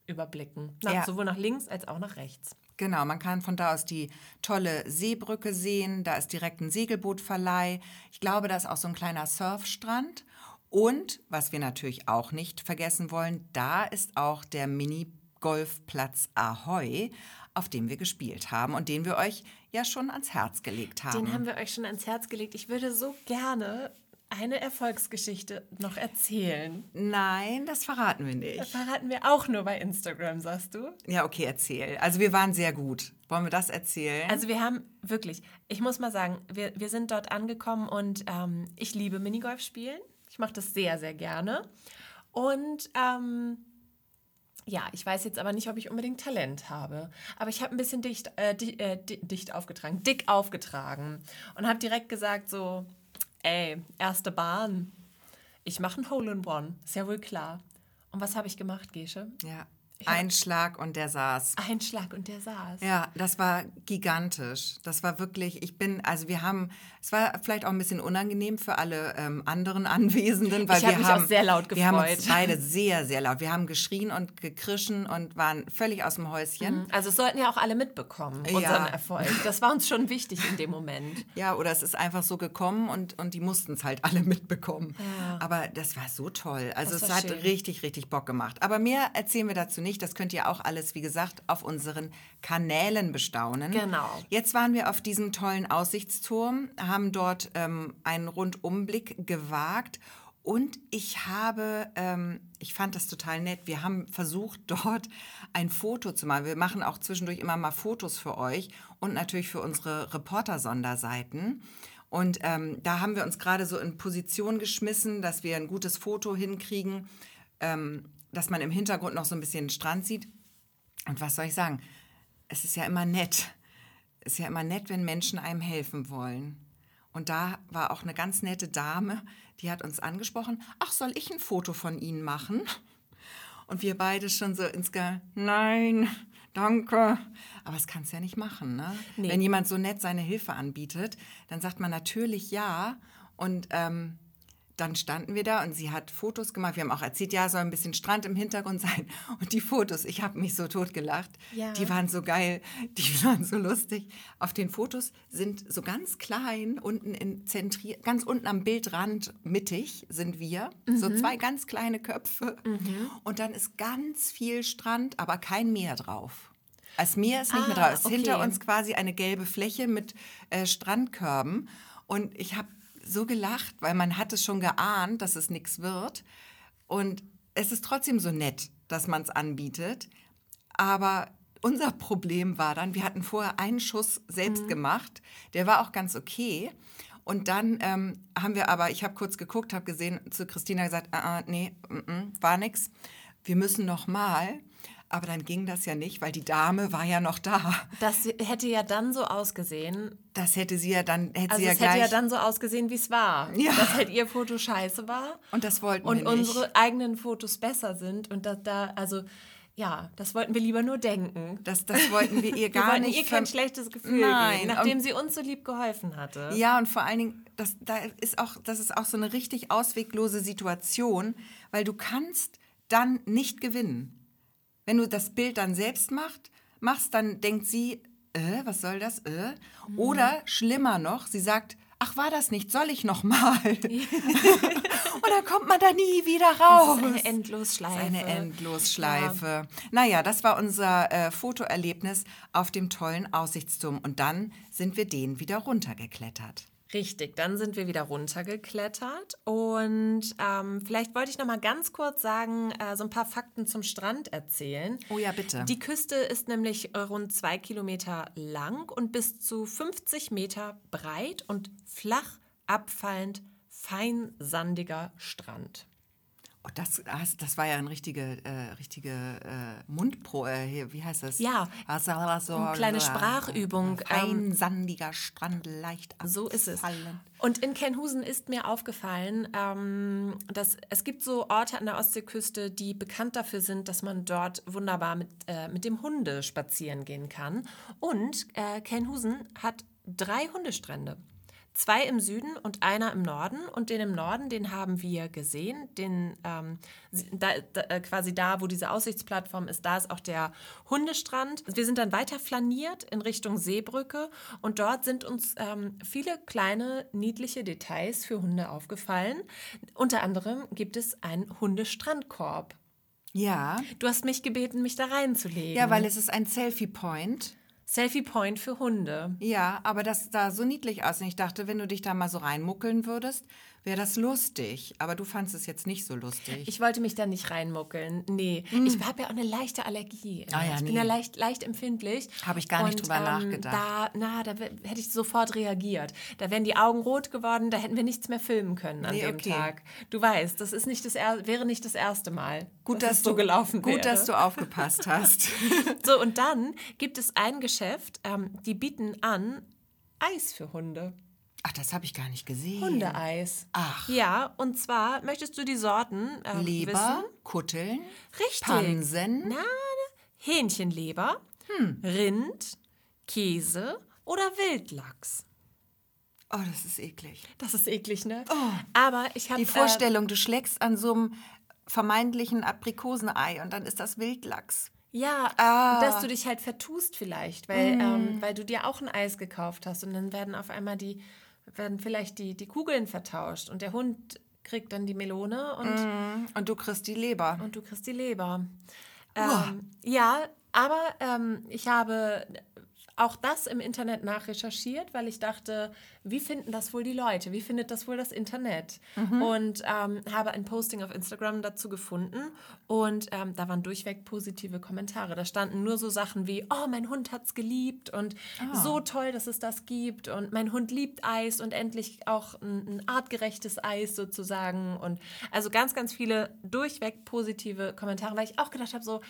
[0.07, 0.77] überblicken.
[0.83, 1.05] Nach, Ja.
[1.05, 2.55] Sowohl nach links als auch nach rechts.
[2.77, 4.09] Genau, man kann von da aus die
[4.41, 6.03] tolle Seebrücke sehen.
[6.03, 7.79] Da ist direkt ein Segelbootverleih.
[8.11, 10.25] Ich glaube, da ist auch so ein kleiner Surfstrand.
[10.69, 17.11] Und was wir natürlich auch nicht vergessen wollen, da ist auch der Minigolfplatz Ahoy,
[17.53, 21.25] auf dem wir gespielt haben und den wir euch ja schon ans Herz gelegt haben.
[21.25, 22.55] Den haben wir euch schon ans Herz gelegt.
[22.55, 23.91] Ich würde so gerne
[24.39, 26.83] eine Erfolgsgeschichte noch erzählen.
[26.93, 28.65] Nein, das verraten wir Das nicht.
[28.71, 30.91] verraten wir auch nur bei Instagram, sagst du?
[31.07, 31.97] Ja, okay, erzähl.
[31.97, 33.13] Also wir waren sehr gut.
[33.29, 34.29] Wollen wir das erzählen?
[34.29, 38.65] Also wir haben wirklich, ich muss mal sagen, wir, wir sind dort angekommen und ähm,
[38.75, 39.99] ich liebe Minigolf spielen.
[40.29, 41.67] Ich mache das sehr, sehr gerne.
[42.31, 43.57] Und ähm,
[44.65, 47.09] ja, ich weiß jetzt aber nicht, ob ich unbedingt Talent habe.
[47.37, 51.19] Aber ich habe ein bisschen dicht, äh, di äh, di dicht aufgetragen, dick aufgetragen.
[51.55, 52.85] Und habe direkt gesagt so,
[53.43, 54.91] ey, erste Bahn.
[55.63, 57.61] Ich mache ein Hole in One, ist ja wohl klar.
[58.11, 59.27] Und was habe ich gemacht, Gesche?
[59.43, 59.65] ja,
[60.05, 61.53] ein Schlag und der saß.
[61.69, 62.81] Ein Schlag und der saß.
[62.81, 64.75] Ja, das war gigantisch.
[64.83, 66.69] Das war wirklich, ich bin, also wir haben,
[67.01, 70.91] es war vielleicht auch ein bisschen unangenehm für alle ähm, anderen Anwesenden, weil Ich hab
[70.91, 72.25] wir mich auch haben, sehr laut Wir haben uns gefreut.
[72.27, 73.39] beide sehr, sehr laut.
[73.39, 76.85] Wir haben geschrien und gekrischen und waren völlig aus dem Häuschen.
[76.91, 78.85] Also es sollten ja auch alle mitbekommen, unseren Ja.
[78.87, 79.27] Erfolg.
[79.45, 81.25] Das war uns schon wichtig in dem Moment.
[81.35, 84.95] Ja, oder es ist einfach so gekommen und, und die mussten es halt alle mitbekommen.
[84.99, 85.39] Ja.
[85.41, 86.71] Aber das war so toll.
[86.75, 87.39] Also es hat schön.
[87.39, 88.61] richtig, richtig Bock gemacht.
[88.61, 90.01] Aber mehr erzählen wir dazu nicht.
[90.01, 93.71] Das könnt ihr auch alles, wie gesagt, auf unseren Kanälen bestaunen.
[93.71, 94.09] Genau.
[94.29, 99.99] Jetzt waren wir auf diesem tollen Aussichtsturm, haben dort ähm, einen Rundumblick gewagt.
[100.43, 103.61] Und ich habe, ähm, ich fand das total nett.
[103.65, 105.07] Wir haben versucht, dort
[105.53, 106.45] ein Foto zu machen.
[106.45, 108.69] Wir machen auch zwischendurch immer mal Fotos für euch
[108.99, 111.61] und natürlich für unsere Reporter-Sonderseiten.
[112.09, 115.97] Und ähm, da haben wir uns gerade so in Position geschmissen, dass wir ein gutes
[115.97, 117.09] Foto hinkriegen,
[117.59, 120.27] ähm, dass man im Hintergrund noch so ein bisschen den Strand sieht.
[121.07, 121.81] Und was soll ich sagen?
[122.47, 123.53] Es ist ja immer nett.
[124.21, 126.57] Es ist ja immer nett, wenn Menschen einem helfen wollen.
[127.13, 129.21] Und da war auch eine ganz nette Dame,
[129.59, 132.63] die hat uns angesprochen, ach, soll ich ein Foto von Ihnen machen?
[133.67, 136.09] Und wir beide schon so ins Ge Nein,
[136.53, 137.17] danke.
[137.63, 138.95] Aber das kannst du ja nicht machen, ne?
[139.15, 139.29] Nee.
[139.29, 141.17] Wenn jemand so nett seine Hilfe anbietet,
[141.47, 142.97] dann sagt man natürlich ja.
[143.37, 144.17] Und ähm,
[144.77, 146.75] dann standen wir da und sie hat Fotos gemacht.
[146.75, 149.07] Wir haben auch erzählt, ja, soll ein bisschen Strand im Hintergrund sein.
[149.39, 151.29] Und die Fotos, ich habe mich so totgelacht.
[151.53, 151.73] Ja.
[151.73, 152.61] Die waren so geil,
[152.97, 154.07] die waren so lustig.
[154.39, 160.05] Auf den Fotos sind so ganz klein, unten in zentri ganz unten am Bildrand mittig
[160.09, 160.69] sind wir.
[160.95, 162.55] So zwei ganz kleine Köpfe.
[163.23, 166.51] Und dann ist ganz viel Strand, aber kein Meer drauf.
[166.97, 167.93] Das Meer ist nicht Ah, mehr drauf.
[167.93, 168.15] Es ist okay.
[168.15, 170.13] hinter uns quasi eine gelbe Fläche mit
[170.51, 171.69] äh, Strandkörben.
[172.07, 172.67] Und ich habe
[173.05, 176.23] so gelacht, weil man hat es schon geahnt, dass es nichts wird.
[176.87, 177.23] Und
[177.55, 180.09] es ist trotzdem so nett, dass man es anbietet.
[180.69, 185.21] Aber unser Problem war dann, wir hatten vorher einen Schuss selbst gemacht.
[185.53, 186.71] Der war auch ganz okay.
[187.23, 191.07] Und dann ähm, haben wir aber, ich habe kurz geguckt, habe gesehen, zu Christina gesagt,
[191.11, 192.91] ah, ah, nee, mm, mm, war nix.
[193.45, 194.59] Wir müssen noch mal.
[195.13, 197.73] Aber dann ging das ja nicht, weil die Dame war ja noch da.
[197.99, 200.17] Das hätte ja dann so ausgesehen.
[200.33, 201.89] Das hätte sie ja dann, hätte Also sie ja es gleich.
[201.91, 203.53] hätte ja dann so ausgesehen, wie es war.
[203.55, 203.71] Ja.
[203.73, 205.39] Dass halt ihr Foto scheiße war.
[205.51, 206.49] und das wollten und wir nicht.
[206.49, 208.31] unsere eigenen Fotos besser sind.
[208.31, 209.21] Und da, da, also
[209.75, 211.59] ja, das wollten wir lieber nur denken.
[211.63, 213.17] Das, das wollten wir ihr Wir gar wollten nicht.
[213.17, 216.49] ihr kein schlechtes Gefühl Nein, geben, nachdem und- sie uns so lieb geholfen hatte.
[216.55, 219.69] Ja, und vor allen Dingen, das, da ist auch, das ist auch so eine richtig
[219.69, 221.35] ausweglose Situation,
[221.71, 222.57] weil du kannst
[222.89, 224.19] dann nicht gewinnen.
[224.85, 228.01] Wenn du das Bild dann selbst macht, machst, dann denkt sie,
[228.33, 229.19] äh, was soll das?
[229.19, 229.53] Äh?
[229.87, 229.99] Mhm.
[229.99, 233.57] Oder schlimmer noch, sie sagt, ach, war das nicht, soll ich noch mal?
[233.63, 236.99] und dann kommt man da nie wieder raus.
[237.01, 237.95] Das ist eine Endlosschleife.
[237.97, 239.67] Das ist Eine Endlosschleife.
[239.91, 243.99] Naja, das war unser äh, Fotoerlebnis auf dem tollen Aussichtsturm.
[243.99, 246.65] Und dann sind wir den wieder runtergeklettert.
[246.93, 252.21] Richtig, dann sind wir wieder runtergeklettert und ähm, vielleicht wollte ich noch mal ganz kurz
[252.21, 254.99] sagen, äh, so ein paar Fakten zum Strand erzählen.
[255.09, 255.65] Oh ja, bitte.
[255.65, 261.43] Die Küste ist nämlich äh, rund zwei Kilometer lang und bis zu 50 Meter breit
[261.47, 265.87] und flach abfallend feinsandiger Strand.
[266.65, 267.03] Oh, das,
[267.37, 271.39] das, war ja eine richtige, äh, richtige äh, Mundpro, äh, wie heißt das?
[271.39, 276.81] Ja, eine kleine Sprachübung, ähm, Ein sandiger Strand, leicht So ist es.
[277.39, 282.71] Und in Kenhusen ist mir aufgefallen, ähm, dass es gibt so Orte an der Ostseeküste,
[282.71, 287.27] die bekannt dafür sind, dass man dort wunderbar mit, äh, mit dem Hunde spazieren gehen
[287.27, 287.67] kann.
[287.99, 291.17] Und äh, Kenhusen hat drei Hundestrände.
[291.73, 293.65] Zwei im Süden und einer im Norden.
[293.67, 295.89] Und den im Norden, den haben wir gesehen.
[295.95, 296.77] Den, ähm,
[297.31, 300.51] da, da, äh, quasi da, wo diese Aussichtsplattform ist, da ist auch der
[300.89, 301.63] Hundestrand.
[301.73, 304.29] Wir sind dann weiter flaniert in Richtung Seebrücke.
[304.61, 309.41] Und dort sind uns ähm, viele kleine, niedliche Details für Hunde aufgefallen.
[309.95, 312.75] Unter anderem gibt es einen Hundestrandkorb.
[313.33, 313.81] Ja.
[313.97, 315.75] Du hast mich gebeten, mich da reinzulegen.
[315.75, 317.55] ja, weil es ist ein Selfie-Point.
[317.93, 319.35] Selfie Point für Hunde.
[319.39, 321.21] Ja, aber das sah so niedlich aus.
[321.21, 323.45] Und ich dachte, wenn du dich da mal so reinmuckeln würdest,
[323.83, 324.93] wäre das lustig.
[324.99, 326.67] Aber du fandst es jetzt nicht so lustig.
[326.67, 328.23] Ich wollte mich da nicht reinmuckeln.
[328.29, 330.45] Nee, ich habe ja auch eine leichte Allergie.
[330.51, 330.97] Ah ja, ich bin nee.
[330.97, 332.29] ja leicht, leicht empfindlich.
[332.45, 333.73] Hab ich gar nicht Und, drüber ähm, nachgedacht.
[333.73, 336.13] Da, na, da hätte ich sofort reagiert.
[336.37, 339.21] Da wären die Augen rot geworden, da hätten wir nichts mehr filmen können an Nee,
[339.21, 339.49] dem okay.
[339.51, 339.81] Tag.
[340.09, 342.67] Du weißt, das ist nicht das er wäre nicht das erste Mal.
[342.83, 344.01] gut, dass dass es so du, gelaufen Gut, wäre.
[344.01, 345.49] dass du aufgepasst hast.
[346.05, 349.61] So, und dann gibt es ein Geschäft, ähm, die bieten an
[350.19, 351.13] Eis für Hunde.
[351.65, 352.81] Ach, das habe ich gar nicht gesehen.
[352.81, 353.67] Hundeeis.
[353.71, 354.07] Ach.
[354.09, 357.23] Ja, und zwar möchtest du die Sorten ähm, Leber, wissen?
[357.43, 357.99] Kutteln,
[358.39, 358.61] Richtig.
[358.67, 359.47] Pansen.
[359.47, 359.63] Na,
[360.37, 361.41] Hähnchenleber,
[361.77, 362.01] Hm.
[362.03, 362.77] Rind,
[363.27, 365.45] Käse oder Wildlachs.
[366.53, 367.43] Oh, das ist eklig.
[367.57, 368.43] Das ist eklig, ne?
[368.93, 371.33] Aber ich habe Die Vorstellung, du schlägst an so einem
[371.87, 374.87] vermeintlichen Aprikosenei und dann ist das Wildlachs.
[375.13, 376.01] Äh, ja, Ah.
[376.01, 379.85] dass du dich halt vertust vielleicht, weil, ähm, weil du dir auch ein Eis gekauft
[379.85, 381.21] hast und dann werden auf einmal die
[381.75, 385.97] werden vielleicht die, die Kugeln vertauscht und der Hund kriegt dann die Melone und
[386.55, 387.59] Und du kriegst die Leber.
[387.63, 388.65] und du kriegst die Leber.
[389.35, 392.45] Ähm, ja, aber ähm, ich habe
[393.15, 395.91] auch das im Internet nachrecherchiert, weil ich dachte,
[396.23, 397.51] wie finden das wohl die Leute?
[397.51, 398.99] Wie findet das wohl das Internet?
[399.41, 402.51] Und ähm, habe ein Posting auf Instagram dazu gefunden
[402.87, 405.35] und ähm, da waren durchweg positive Kommentare.
[405.35, 408.35] Da standen nur so Sachen wie, oh, mein Hund hat's geliebt und
[408.73, 412.87] so toll, dass es das gibt und mein Hund liebt Eis und endlich auch ein,
[412.87, 415.19] ein artgerechtes Eis sozusagen und
[415.51, 419.21] also ganz, ganz viele durchweg positive Kommentare, weil ich auch gedacht habe, so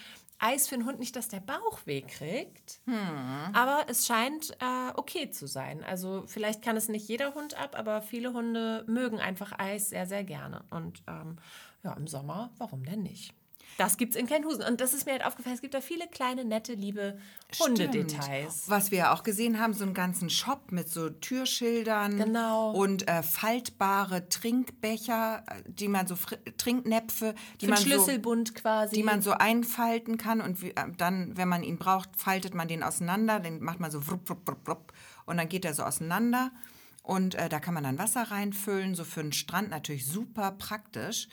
[0.44, 2.82] Eis für einen Hund nicht, dass der Bauch weh kriegt.
[2.86, 3.54] Hm.
[3.54, 5.84] Aber es scheint äh, okay zu sein.
[5.84, 10.06] Also vielleicht kann es nicht jeder Hund ab, aber viele Hunde mögen einfach Eis sehr,
[10.06, 10.66] sehr gerne.
[10.70, 11.38] Und ähm,
[11.84, 13.34] ja, im Sommer, warum denn nicht?
[13.78, 14.64] Das gibt es in Kenhusen.
[14.64, 17.18] Und das ist mir halt aufgefallen, es gibt da viele kleine, nette, liebe
[17.60, 18.66] Hundedetails.
[18.68, 22.72] Was wir ja auch gesehen haben, so einen ganzen Shop mit so Türschildern Genau.
[22.72, 26.16] und äh, faltbare Trinkbecher, äh, die man so
[26.58, 28.92] Trinknäpfe, die Für man Schlüsselbund quasi.
[28.96, 32.54] so, die man so einfalten kann und wie, äh, dann, wenn man ihn braucht, faltet
[32.54, 34.94] man den auseinander, den macht man so wupp, wupp, wupp, wupp,
[35.26, 36.52] und dann geht er so auseinander.
[37.04, 41.28] Und äh, da kann man dann Wasser reinfüllen, so für den Strand natürlich super praktisch.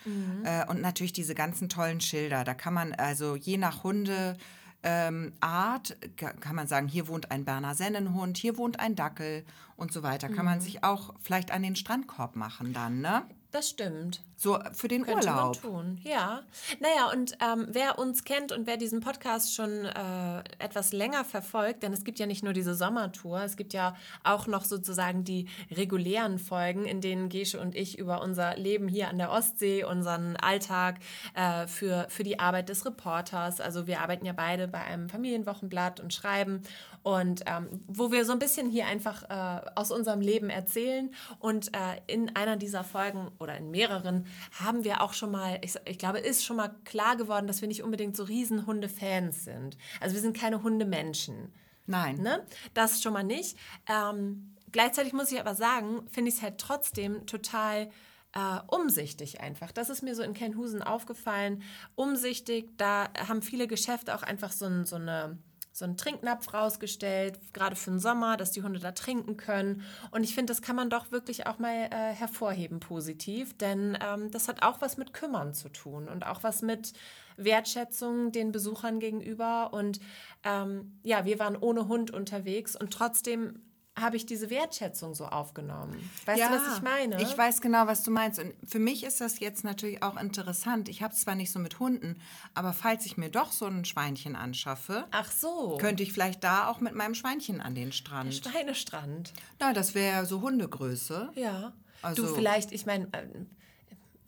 [0.44, 2.42] Äh, und natürlich diese ganzen tollen Schilder.
[2.44, 4.36] Da kann man also je nach Hunde
[4.82, 9.44] ähm, Art, ka- kann man sagen, hier wohnt ein Berner Sennenhund, hier wohnt ein Dackel
[9.76, 10.28] und so weiter.
[10.28, 13.22] Kann man sich auch vielleicht an den Strandkorb machen dann, ne?
[13.52, 14.22] das stimmt.
[14.42, 15.62] So für den Könnte Urlaub.
[15.62, 16.40] man tun, ja.
[16.80, 21.82] Naja, und ähm, wer uns kennt und wer diesen Podcast schon äh, etwas länger verfolgt,
[21.82, 25.46] denn es gibt ja nicht nur diese Sommertour, es gibt ja auch noch sozusagen die
[25.70, 30.38] regulären Folgen, in denen Gesche und ich über unser Leben hier an der Ostsee, unseren
[30.38, 31.00] Alltag
[31.34, 36.00] äh, für, für die Arbeit des Reporters, also wir arbeiten ja beide bei einem Familienwochenblatt
[36.00, 36.62] und schreiben
[37.02, 41.74] und ähm, wo wir so ein bisschen hier einfach äh, aus unserem Leben erzählen und
[41.74, 45.98] äh, in einer dieser Folgen oder in mehreren haben wir auch schon mal, ich, ich
[45.98, 49.76] glaube, ist schon mal klar geworden, dass wir nicht unbedingt so riesen Hunde-Fans sind.
[50.00, 51.52] Also wir sind keine Hundemenschen.
[51.86, 52.16] Nein.
[52.16, 52.44] Ne?
[52.74, 53.56] Das schon mal nicht.
[53.88, 57.90] Ähm, gleichzeitig muss ich aber sagen, finde ich es halt trotzdem total
[58.32, 59.72] äh, umsichtig einfach.
[59.72, 61.62] Das ist mir so in Kenhusen aufgefallen.
[61.96, 65.38] Umsichtig, da haben viele Geschäfte auch einfach so, ein, so eine
[65.72, 69.82] so einen Trinknapf rausgestellt, gerade für den Sommer, dass die Hunde da trinken können.
[70.10, 74.30] Und ich finde, das kann man doch wirklich auch mal äh, hervorheben positiv, denn ähm,
[74.30, 76.92] das hat auch was mit Kümmern zu tun und auch was mit
[77.36, 79.72] Wertschätzung den Besuchern gegenüber.
[79.72, 80.00] Und
[80.44, 83.62] ähm, ja, wir waren ohne Hund unterwegs und trotzdem
[84.00, 86.10] habe ich diese Wertschätzung so aufgenommen.
[86.26, 87.22] Weißt du, was ich meine?
[87.22, 88.38] Ich weiß genau, was du meinst.
[88.38, 90.88] Und für mich ist das jetzt natürlich auch interessant.
[90.88, 92.20] Ich habe es zwar nicht so mit Hunden,
[92.54, 95.76] aber falls ich mir doch so ein Schweinchen anschaffe, Ach so.
[95.78, 98.34] könnte ich vielleicht da auch mit meinem Schweinchen an den Strand.
[98.34, 99.32] Steinestrand.
[99.58, 101.30] Na, das wäre so Hundegröße.
[101.34, 101.72] Ja.
[102.02, 103.26] Also- du vielleicht, ich meine, äh,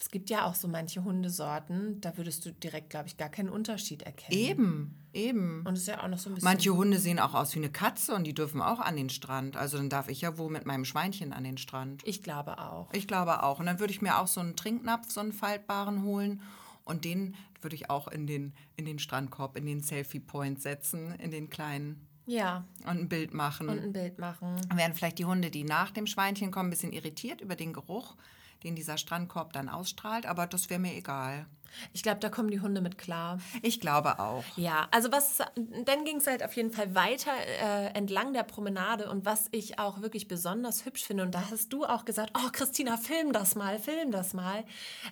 [0.03, 3.49] es gibt ja auch so manche Hundesorten, da würdest du direkt, glaube ich, gar keinen
[3.49, 4.37] Unterschied erkennen.
[4.37, 5.65] Eben, eben.
[5.65, 6.45] Und es ist ja auch noch so ein bisschen.
[6.49, 9.57] Manche Hunde sehen auch aus wie eine Katze und die dürfen auch an den Strand.
[9.57, 12.03] Also dann darf ich ja wohl mit meinem Schweinchen an den Strand.
[12.05, 12.93] Ich glaube auch.
[12.93, 13.61] Ich glaube auch.
[13.61, 16.43] Und dann würde ich mir auch so einen Trinknapf, so einen faltbaren holen.
[16.85, 21.31] Und den würde ich auch in den, in den Strandkorb, in den Selfie-Point setzen, in
[21.31, 22.65] den kleinen Ja.
[22.87, 23.69] und ein Bild machen.
[23.69, 24.57] Und ein Bild machen.
[24.69, 27.73] Dann werden vielleicht die Hunde, die nach dem Schweinchen kommen, ein bisschen irritiert über den
[27.73, 28.17] Geruch,
[28.65, 30.27] den dieser Strandkorb dann ausstrahlt.
[30.27, 31.47] Aber das wäre mir egal.
[31.93, 33.39] Ich glaube, da kommen die Hunde mit klar.
[33.63, 34.45] Ich glaube auch.
[34.57, 39.11] Ja, also was, dann ging es halt auf jeden Fall weiter äh, entlang der Promenade
[39.11, 42.51] und was ich auch wirklich besonders hübsch finde, und da hast du auch gesagt, oh
[42.53, 44.65] Christina, film das mal, film das mal,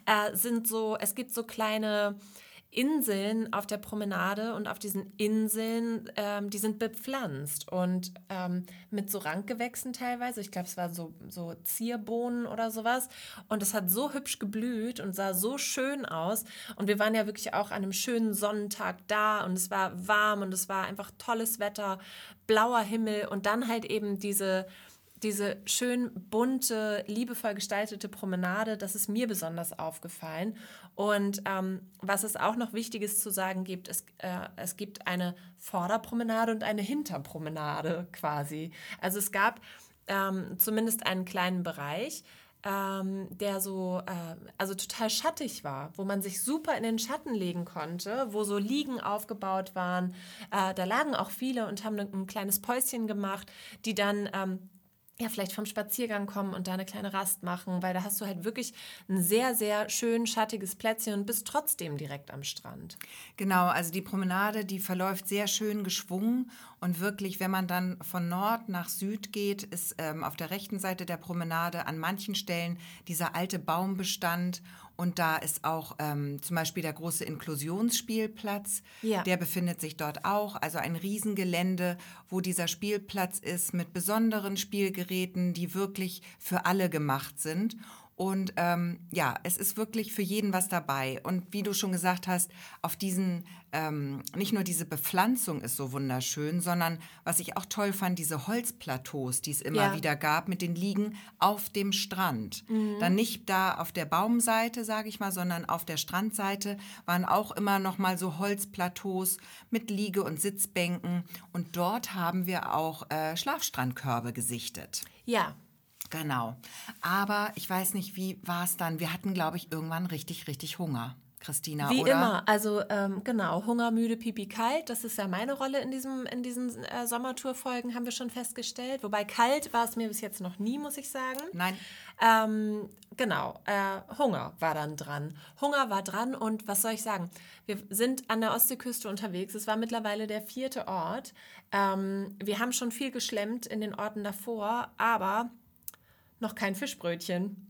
[0.06, 2.16] äh, sind so, es gibt so kleine
[2.72, 9.10] Inseln auf der Promenade und auf diesen Inseln, ähm, die sind bepflanzt und ähm, mit
[9.10, 10.40] so Rankgewächsen teilweise.
[10.40, 13.08] Ich glaube, es war so, so Zierbohnen oder sowas.
[13.48, 16.44] Und es hat so hübsch geblüht und sah so schön aus.
[16.76, 20.42] Und wir waren ja wirklich auch an einem schönen Sonnentag da und es war warm
[20.42, 21.98] und es war einfach tolles Wetter,
[22.46, 24.66] blauer Himmel und dann halt eben diese
[25.22, 30.56] diese schön bunte, liebevoll gestaltete Promenade, das ist mir besonders aufgefallen.
[30.94, 35.34] Und ähm, was es auch noch Wichtiges zu sagen gibt, es, äh, es gibt eine
[35.58, 38.70] Vorderpromenade und eine Hinterpromenade quasi.
[39.00, 39.60] Also es gab
[40.06, 42.24] ähm, zumindest einen kleinen Bereich,
[42.62, 47.34] ähm, der so, äh, also total schattig war, wo man sich super in den Schatten
[47.34, 50.14] legen konnte, wo so Liegen aufgebaut waren.
[50.50, 53.50] Äh, da lagen auch viele und haben ein, ein kleines Päuschen gemacht,
[53.84, 54.70] die dann ähm,
[55.20, 58.26] ja, vielleicht vom Spaziergang kommen und da eine kleine Rast machen, weil da hast du
[58.26, 58.72] halt wirklich
[59.08, 62.96] ein sehr, sehr schön schattiges Plätzchen und bist trotzdem direkt am Strand.
[63.36, 68.28] Genau, also die Promenade, die verläuft sehr schön geschwungen und wirklich, wenn man dann von
[68.28, 72.78] Nord nach Süd geht, ist ähm, auf der rechten Seite der Promenade an manchen Stellen
[73.06, 74.62] dieser alte Baumbestand
[75.00, 79.22] und da ist auch ähm, zum Beispiel der große Inklusionsspielplatz, Ja.
[79.22, 81.96] der befindet sich dort auch, also ein Riesengelände,
[82.28, 87.76] wo dieser Spielplatz ist mit besonderen Spielgeräten, die wirklich für alle gemacht sind.
[88.20, 91.22] Und ähm, ja, es ist wirklich für jeden was dabei.
[91.22, 92.50] Und wie du schon gesagt hast,
[92.82, 97.94] auf diesen, ähm, nicht nur diese Bepflanzung ist so wunderschön, sondern was ich auch toll
[97.94, 99.94] fand, diese Holzplateaus, die es immer Ja.
[99.96, 102.62] wieder gab, mit den Liegen auf dem Strand.
[103.00, 107.52] Dann nicht da auf der Baumseite, sage ich mal, sondern auf der Strandseite waren auch
[107.52, 109.38] immer noch mal so Holzplateaus
[109.70, 111.24] mit Liege- und Sitzbänken.
[111.54, 115.00] Und dort haben wir auch äh, Schlafstrandkörbe gesichtet.
[115.24, 115.54] Ja,
[116.10, 116.56] Genau.
[117.00, 119.00] Aber ich weiß nicht, wie war es dann?
[119.00, 121.16] Wir hatten, glaube ich, irgendwann richtig, richtig Hunger.
[121.40, 122.12] Christina, Wie oder?
[122.12, 126.26] immer, also ähm, genau, Hunger, müde, Pipi, kalt, das ist ja meine Rolle in, diesem,
[126.26, 129.02] in diesen äh, Sommertour-Folgen, haben wir schon festgestellt.
[129.02, 131.40] Wobei kalt war es mir bis jetzt noch nie, muss ich sagen.
[131.54, 131.78] Nein.
[132.20, 135.34] Ähm, genau, äh, Hunger war dann dran.
[135.62, 137.30] Hunger war dran und was soll ich sagen?
[137.64, 139.54] Wir sind an der Ostseeküste unterwegs.
[139.54, 141.32] Es war mittlerweile der vierte Ort.
[141.72, 145.48] Ähm, wir haben schon viel geschlemmt in den Orten davor, aber
[146.40, 147.66] noch kein Fischbrötchen.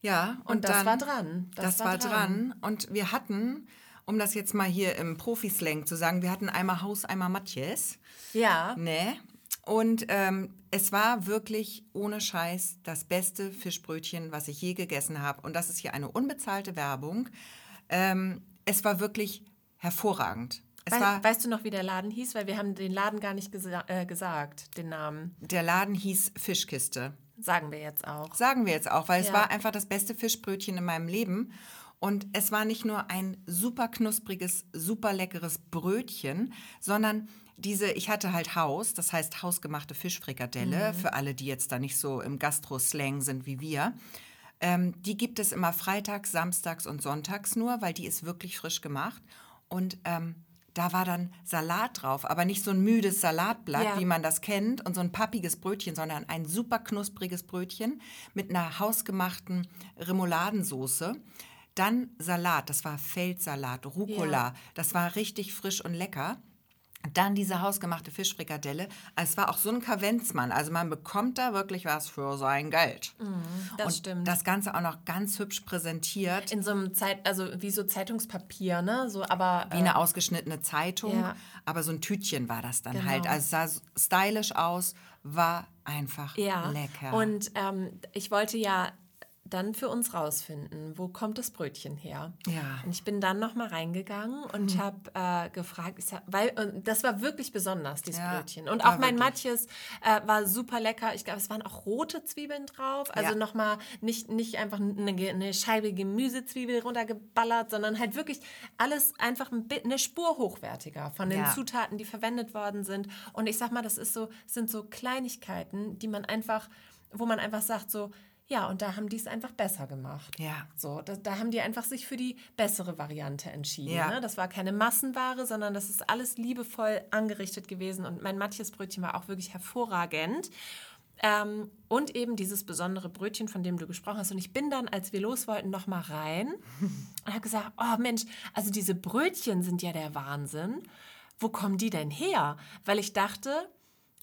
[0.00, 1.50] Ja, und, Und das dann, war dran.
[1.54, 2.54] Das, war dran.
[2.60, 3.66] Und wir hatten,
[4.04, 7.98] um das jetzt mal hier im Profislang zu sagen, wir hatten einmal Haus, einmal Matjes.
[8.34, 9.16] Ja, Ne?
[9.66, 15.40] Und ähm, es war wirklich ohne Scheiß das beste Fischbrötchen, was ich je gegessen habe.
[15.40, 17.30] Und das ist hier eine unbezahlte Werbung.
[17.88, 19.42] Ähm, es war wirklich
[19.78, 20.62] hervorragend.
[20.86, 22.34] Es war, weißt du noch, wie der Laden hieß?
[22.34, 25.34] Weil wir haben den Laden gar nicht gesa äh, gesagt, den Namen.
[25.40, 27.14] der Laden hieß Fischkiste.
[27.38, 28.34] Sagen wir jetzt auch.
[28.34, 29.32] Sagen wir jetzt auch, weil es Ja.
[29.34, 31.52] war einfach das beste Fischbrötchen in meinem Leben.
[32.00, 38.32] Und es war nicht nur ein super knuspriges, super leckeres Brötchen, sondern diese, ich hatte
[38.32, 43.22] halt Haus, das heißt hausgemachte Fischfrikadelle, für alle, die jetzt da nicht so im Gastro-Slang
[43.22, 43.94] sind wie wir.
[44.60, 48.80] Ähm, die gibt es immer freitags, samstags und sonntags nur, weil die ist wirklich frisch
[48.80, 49.22] gemacht.
[49.68, 50.43] Und ähm,
[50.74, 53.98] da war dann Salat drauf, aber nicht so ein müdes Salatblatt, Ja.
[53.98, 58.00] wie man das kennt, und so ein pappiges Brötchen, sondern ein super knuspriges Brötchen
[58.34, 59.66] mit einer hausgemachten
[59.98, 61.14] Remouladensoße.
[61.74, 64.54] Dann Salat, das war Feldsalat, Rucola, Ja.
[64.74, 66.38] das war richtig frisch und lecker.
[67.12, 68.88] Dann diese hausgemachte Fischfrikadelle.
[69.14, 70.50] Es war auch so ein Kavenzmann.
[70.52, 73.12] Also man bekommt da wirklich was für sein Geld.
[73.76, 74.26] Das und stimmt.
[74.28, 76.50] das Ganze auch noch ganz hübsch präsentiert.
[76.50, 79.10] In so einem Zeit, also wie so Zeitungspapier, ne?
[79.10, 81.20] So, aber wie eine ausgeschnittene Zeitung.
[81.20, 81.36] Ja.
[81.64, 83.06] Aber so ein Tütchen war das dann Genau.
[83.06, 83.26] halt.
[83.26, 86.70] Also es sah stylisch aus, war einfach ja.
[86.70, 87.14] lecker.
[87.14, 88.88] Und ähm, ich wollte ja
[89.46, 92.32] dann für uns rausfinden, wo kommt das Brötchen her?
[92.46, 92.62] Ja.
[92.62, 92.84] Mhm.
[92.86, 97.02] Und ich bin dann noch mal reingegangen und habe äh, gefragt, sag, weil und das
[97.02, 98.68] war wirklich besonders, dieses Ja, Brötchen.
[98.70, 99.44] Und auch mein wirklich.
[99.44, 99.66] Matjes
[100.02, 101.14] äh, war super lecker.
[101.14, 103.14] Ich glaube, es waren auch rote Zwiebeln drauf.
[103.14, 103.34] Also Ja.
[103.36, 108.40] noch mal nicht, nicht einfach eine, eine Scheibe Gemüsezwiebel runtergeballert, sondern halt wirklich
[108.78, 111.52] alles einfach eine Spur hochwertiger von den Ja.
[111.54, 113.08] Zutaten, die verwendet worden sind.
[113.34, 116.68] Und ich sag mal, das ist so, sind so Kleinigkeiten, die man einfach,
[117.12, 118.10] wo man einfach sagt, so,
[118.46, 120.38] ja, und da haben die es einfach besser gemacht.
[120.38, 120.68] Ja.
[120.76, 123.94] So, da, da haben die einfach sich für die bessere Variante entschieden.
[123.94, 124.10] Ja.
[124.10, 124.20] Ne?
[124.20, 128.04] Das war keine Massenware, sondern das ist alles liebevoll angerichtet gewesen.
[128.04, 130.50] Und mein Matjes Brötchen war auch wirklich hervorragend.
[131.22, 134.32] Ähm, und eben dieses besondere Brötchen, von dem du gesprochen hast.
[134.32, 136.52] Und ich bin dann, als wir los wollten, noch mal rein
[137.24, 140.82] und habe gesagt, oh Mensch, also diese Brötchen sind ja der Wahnsinn.
[141.38, 142.58] Wo kommen die denn her?
[142.84, 143.68] Weil ich dachte,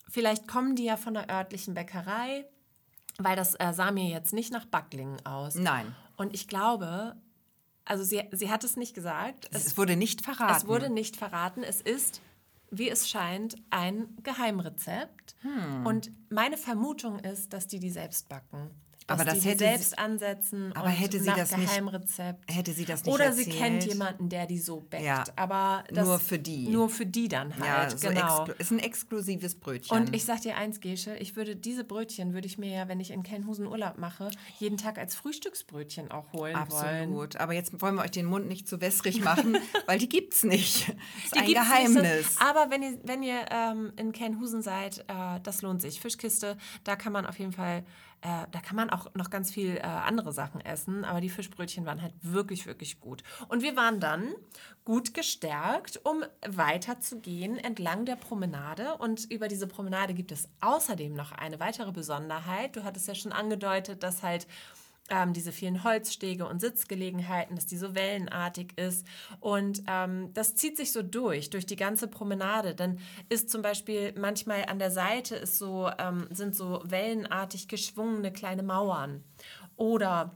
[0.10, 2.46] vielleicht kommen die ja von der örtlichen Bäckerei,
[3.24, 5.56] weil das äh, sah mir jetzt nicht nach Backlingen aus.
[5.56, 7.16] Nein, Und ich glaube,
[7.86, 10.56] also sie, sie hat es nicht gesagt, es, es, wurde nicht verraten.
[10.56, 12.22] es wurde nicht verraten, es ist,
[12.70, 15.36] wie es scheint, ein Geheimrezept.
[15.42, 15.86] Hm.
[15.86, 18.72] Und meine Vermutung ist, dass die die selbst backen.
[19.14, 22.52] Aber das hätte sie- selbst ansetzen Aber und hätte sie nach das nicht- Geheimrezept.
[22.54, 23.58] hätte sie das nicht Oder sie erzählt?
[23.60, 25.04] kennt jemanden, der die so backt.
[25.04, 26.68] Ja, Aber das, nur für die.
[26.70, 28.46] Nur für die dann ja, halt, so genau.
[28.58, 29.98] ist ein exklusives Brötchen.
[29.98, 33.00] Und ich sag dir eins, Gesche, ich würde diese Brötchen, würde ich mir ja, wenn
[33.00, 37.02] ich in Kenhusen Urlaub mache, jeden Tag als Frühstücksbrötchen auch holen wollen.
[37.04, 37.36] Absolut.
[37.38, 40.90] Aber jetzt wollen wir euch den Mund nicht zu wässrig machen, weil die gibt's nicht.
[40.90, 40.96] Das
[41.26, 42.02] ist Die ein Geheimnis.
[42.30, 46.00] Nicht aber wenn ihr, wenn ihr ähm, in Kenhusen seid, äh, das lohnt sich.
[46.00, 47.84] Fischkiste, da kann man auf jeden Fall,
[48.22, 51.04] äh, da kann man auch noch ganz viel äh, andere Sachen essen.
[51.06, 53.24] Aber die Fischbrötchen waren halt wirklich, wirklich gut.
[53.48, 54.34] Und wir waren dann
[54.86, 58.96] gut gestärkt, um weiterzugehen entlang der Promenade.
[58.98, 62.76] Und über diese Promenade gibt es außerdem noch eine weitere Besonderheit.
[62.76, 64.48] Du hattest ja schon angedeutet, dass halt
[65.12, 69.06] ähm, diese vielen Holzstege und Sitzgelegenheiten, dass die so wellenartig ist.
[69.40, 72.74] Und ähm, das zieht sich so durch, durch die ganze Promenade.
[72.74, 72.98] Dann
[73.30, 78.64] ist zum Beispiel manchmal an der Seite ist so, ähm, sind so wellenartig geschwungene kleine
[78.64, 79.24] Mauern.
[79.76, 80.36] Oder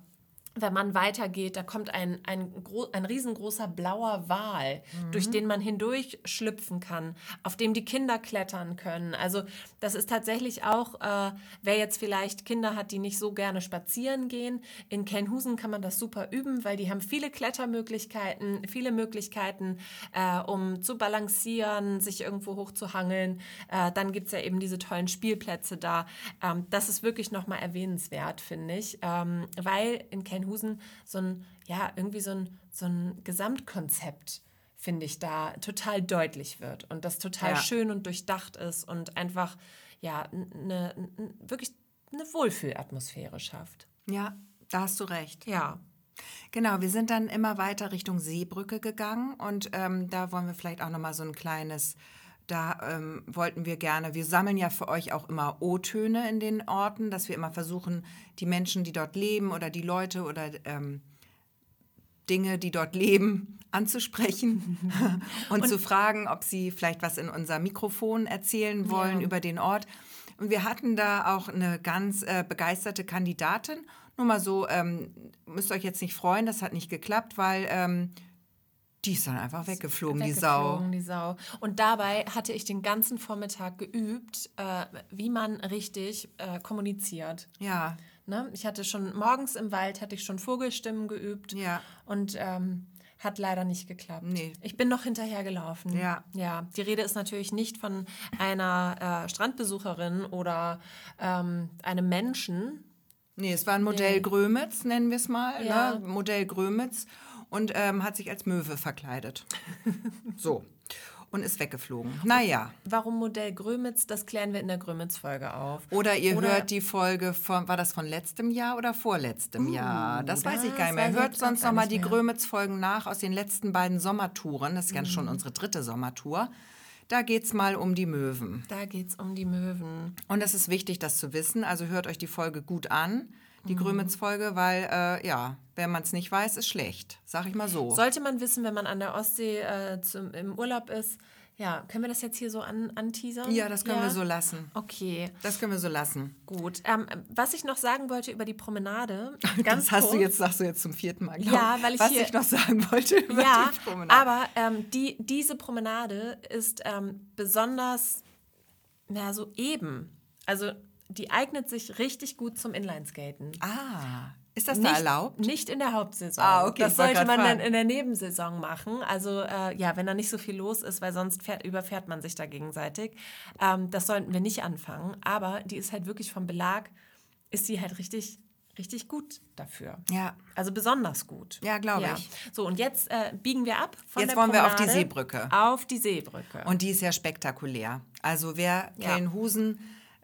[0.58, 2.54] wenn man weitergeht, da kommt ein, ein,
[2.94, 5.12] ein riesengroßer blauer Wal, mhm.
[5.12, 9.14] durch den man hindurch schlüpfen kann, auf dem die Kinder klettern können.
[9.14, 9.44] Also
[9.82, 11.32] das ist tatsächlich auch, äh,
[11.62, 15.82] wer jetzt vielleicht Kinder hat, die nicht so gerne spazieren gehen, in Kenhusen kann man
[15.82, 19.80] das super üben, weil die haben viele Klettermöglichkeiten, viele Möglichkeiten,
[20.14, 23.42] äh, um zu balancieren, sich irgendwo hochzuhangeln.
[23.70, 26.06] Äh, dann gibt es ja eben diese tollen Spielplätze da.
[26.42, 31.46] Ähm, das ist wirklich nochmal erwähnenswert, finde ich, ähm, weil in Kenhusen Husen so ein,
[31.68, 34.42] ja, irgendwie so ein, so ein Gesamtkonzept
[34.86, 37.58] finde ich, da total deutlich wird und das total ja.
[37.58, 39.58] schön und durchdacht ist und einfach,
[40.00, 40.94] ja, eine,
[41.40, 41.74] wirklich
[42.14, 43.88] eine Wohlfühlatmosphäre schafft.
[44.08, 44.38] Ja,
[44.70, 45.48] da hast du recht.
[45.48, 45.80] Ja.
[46.52, 50.82] Genau, wir sind dann immer weiter Richtung Seebrücke gegangen und ähm, da wollen wir vielleicht
[50.82, 51.96] auch noch mal so ein kleines
[52.48, 56.68] da ähm, wollten wir gerne, wir sammeln ja für euch auch immer O-Töne in den
[56.68, 58.06] Orten, dass wir immer versuchen,
[58.40, 61.02] die Menschen, die dort leben oder die Leute oder ähm,
[62.30, 64.78] Dinge, die dort leben, anzusprechen
[65.50, 69.26] und, und, zu fragen, ob sie vielleicht was in unser Mikrofon erzählen wollen ja.
[69.26, 69.88] über den Ort.
[70.38, 73.80] Und wir hatten da auch eine ganz äh, begeisterte Kandidatin.
[74.18, 75.14] Nur mal so, ähm,
[75.46, 78.12] müsst euch jetzt nicht freuen, das hat nicht geklappt, weil ähm,
[79.06, 81.36] die ist dann einfach weggeflogen, weggeflogen, die Sau.
[81.36, 81.60] die Sau.
[81.60, 87.48] Und dabei hatte ich den ganzen Vormittag geübt, äh, wie man richtig äh, kommuniziert.
[87.60, 87.98] Ja.
[88.26, 88.50] Ne?
[88.54, 91.54] Ich hatte schon morgens im Wald hatte ich schon Vogelstimmen geübt.
[91.54, 91.82] Ja.
[92.06, 92.88] Und ähm,
[93.20, 94.26] hat leider nicht geklappt.
[94.26, 94.54] Nee.
[94.62, 95.98] Ich bin noch hinterhergelaufen.
[95.98, 96.24] Ja.
[96.34, 96.68] Ja.
[96.76, 98.06] Die Rede ist natürlich nicht von
[98.40, 100.80] einer äh, Strandbesucherin oder
[101.20, 102.84] ähm, einem Menschen.
[103.38, 104.22] Nee, es war ein Modell nee.
[104.22, 105.64] Grömitz, nennen wir es mal.
[105.66, 105.96] Ja.
[105.96, 106.08] Ne?
[106.08, 107.06] Modell Grömitz
[107.50, 109.46] und ähm, hat sich als Möwe verkleidet.
[110.38, 110.64] so.
[111.32, 112.14] Und ist weggeflogen.
[112.24, 112.72] Naja.
[112.86, 114.08] Warum Modell Grömitz?
[114.08, 115.82] Das klären wir in der Grömitz-Folge auf.
[115.90, 119.74] Oder ihr oder hört die Folge von, war das von letztem Jahr oder vorletztem uh,
[119.74, 120.24] Jahr?
[120.24, 121.12] Das, das weiß ich gar nicht mehr.
[121.12, 124.76] Hört sonst noch mal die Grömitz-Folgen nach aus den letzten beiden Sommertouren.
[124.76, 125.08] Das ist ja mhm.
[125.08, 126.50] schon unsere dritte Sommertour.
[127.10, 128.64] Da geht es mal um die Möwen.
[128.70, 130.16] Da geht es um die Möwen.
[130.28, 131.64] Und es ist wichtig, das zu wissen.
[131.66, 133.28] Also hört euch die Folge gut an
[133.68, 133.80] die mhm.
[133.80, 137.92] Grömitz-Folge, weil äh, ja, wenn man es nicht weiß, ist schlecht, sag ich mal so.
[137.92, 141.20] Sollte man wissen, wenn man an der Ostsee äh, zum, im Urlaub ist.
[141.58, 143.50] Ja, können wir das jetzt hier so an, anteasern?
[143.50, 144.04] Ja, das können ja?
[144.04, 144.70] wir so lassen.
[144.74, 145.32] Okay.
[145.42, 146.36] Das können wir so lassen.
[146.46, 146.82] Gut.
[146.84, 149.38] Ähm, was ich noch sagen wollte über die Promenade.
[149.64, 150.12] Ganz das hast kurz.
[150.12, 152.44] du jetzt, sagst du jetzt zum vierten Mal, glaube Ja, weil ich Was ich noch
[152.44, 154.12] sagen wollte über ja, die Promenade.
[154.12, 158.22] Aber ähm, die, diese Promenade ist ähm, besonders,
[159.08, 160.12] na, so eben.
[160.46, 160.74] Also
[161.10, 163.52] die eignet sich richtig gut zum Inlineskaten.
[163.60, 165.40] Ah, ist das nicht, da erlaubt?
[165.40, 166.44] Nicht in der Hauptsaison.
[166.44, 166.84] Ah, okay.
[166.84, 169.04] Das sollte man dann in der Nebensaison machen.
[169.04, 172.22] Also äh, ja, wenn da nicht so viel los ist, weil sonst fährt, überfährt man
[172.22, 173.18] sich da gegenseitig.
[173.60, 175.18] Ähm, das sollten wir nicht anfangen.
[175.24, 176.90] Aber die ist halt wirklich vom Belag,
[177.52, 178.40] ist sie halt richtig
[178.78, 179.98] richtig gut dafür.
[180.10, 180.36] Ja.
[180.54, 181.60] Also besonders gut.
[181.64, 182.16] Ja, glaube ja.
[182.18, 182.30] ich.
[182.52, 185.50] So, und jetzt äh, biegen wir ab von Jetzt wollen wir auf die Seebrücke.
[185.52, 186.64] Auf die Seebrücke.
[186.66, 188.02] Und die ist ja spektakulär.
[188.22, 189.10] Also wer ja.
[189.10, 189.80] Kellenhusen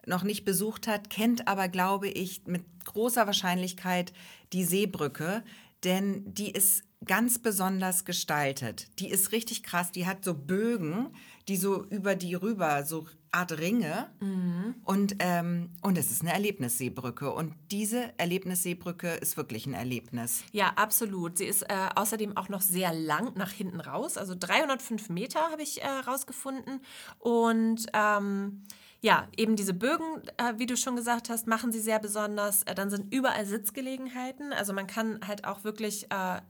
[0.06, 4.12] noch nicht besucht hat, kennt aber, glaube ich, mit großer Wahrscheinlichkeit
[4.52, 5.44] die Seebrücke,
[5.84, 8.88] denn die ist ganz besonders gestaltet.
[8.98, 9.90] Die ist richtig krass.
[9.92, 11.08] Die hat so Bögen,
[11.48, 14.10] die so über die rüber, so Art Ringe.
[14.20, 14.74] Mhm.
[14.84, 17.32] Und, ähm, und es ist eine Erlebnisseebrücke.
[17.32, 20.44] Und diese Erlebnisseebrücke ist wirklich ein Erlebnis.
[20.52, 21.38] Ja, absolut.
[21.38, 24.18] Sie ist äh, außerdem auch noch sehr lang nach hinten raus.
[24.18, 26.80] Also 305 Meter habe ich äh, rausgefunden.
[27.18, 28.64] Und ähm,
[29.02, 32.62] ja, eben diese Bögen, äh, wie du schon gesagt hast, machen sie sehr besonders.
[32.62, 34.52] Äh, dann sind überall Sitzgelegenheiten.
[34.52, 36.40] Also man kann halt auch wirklich äh,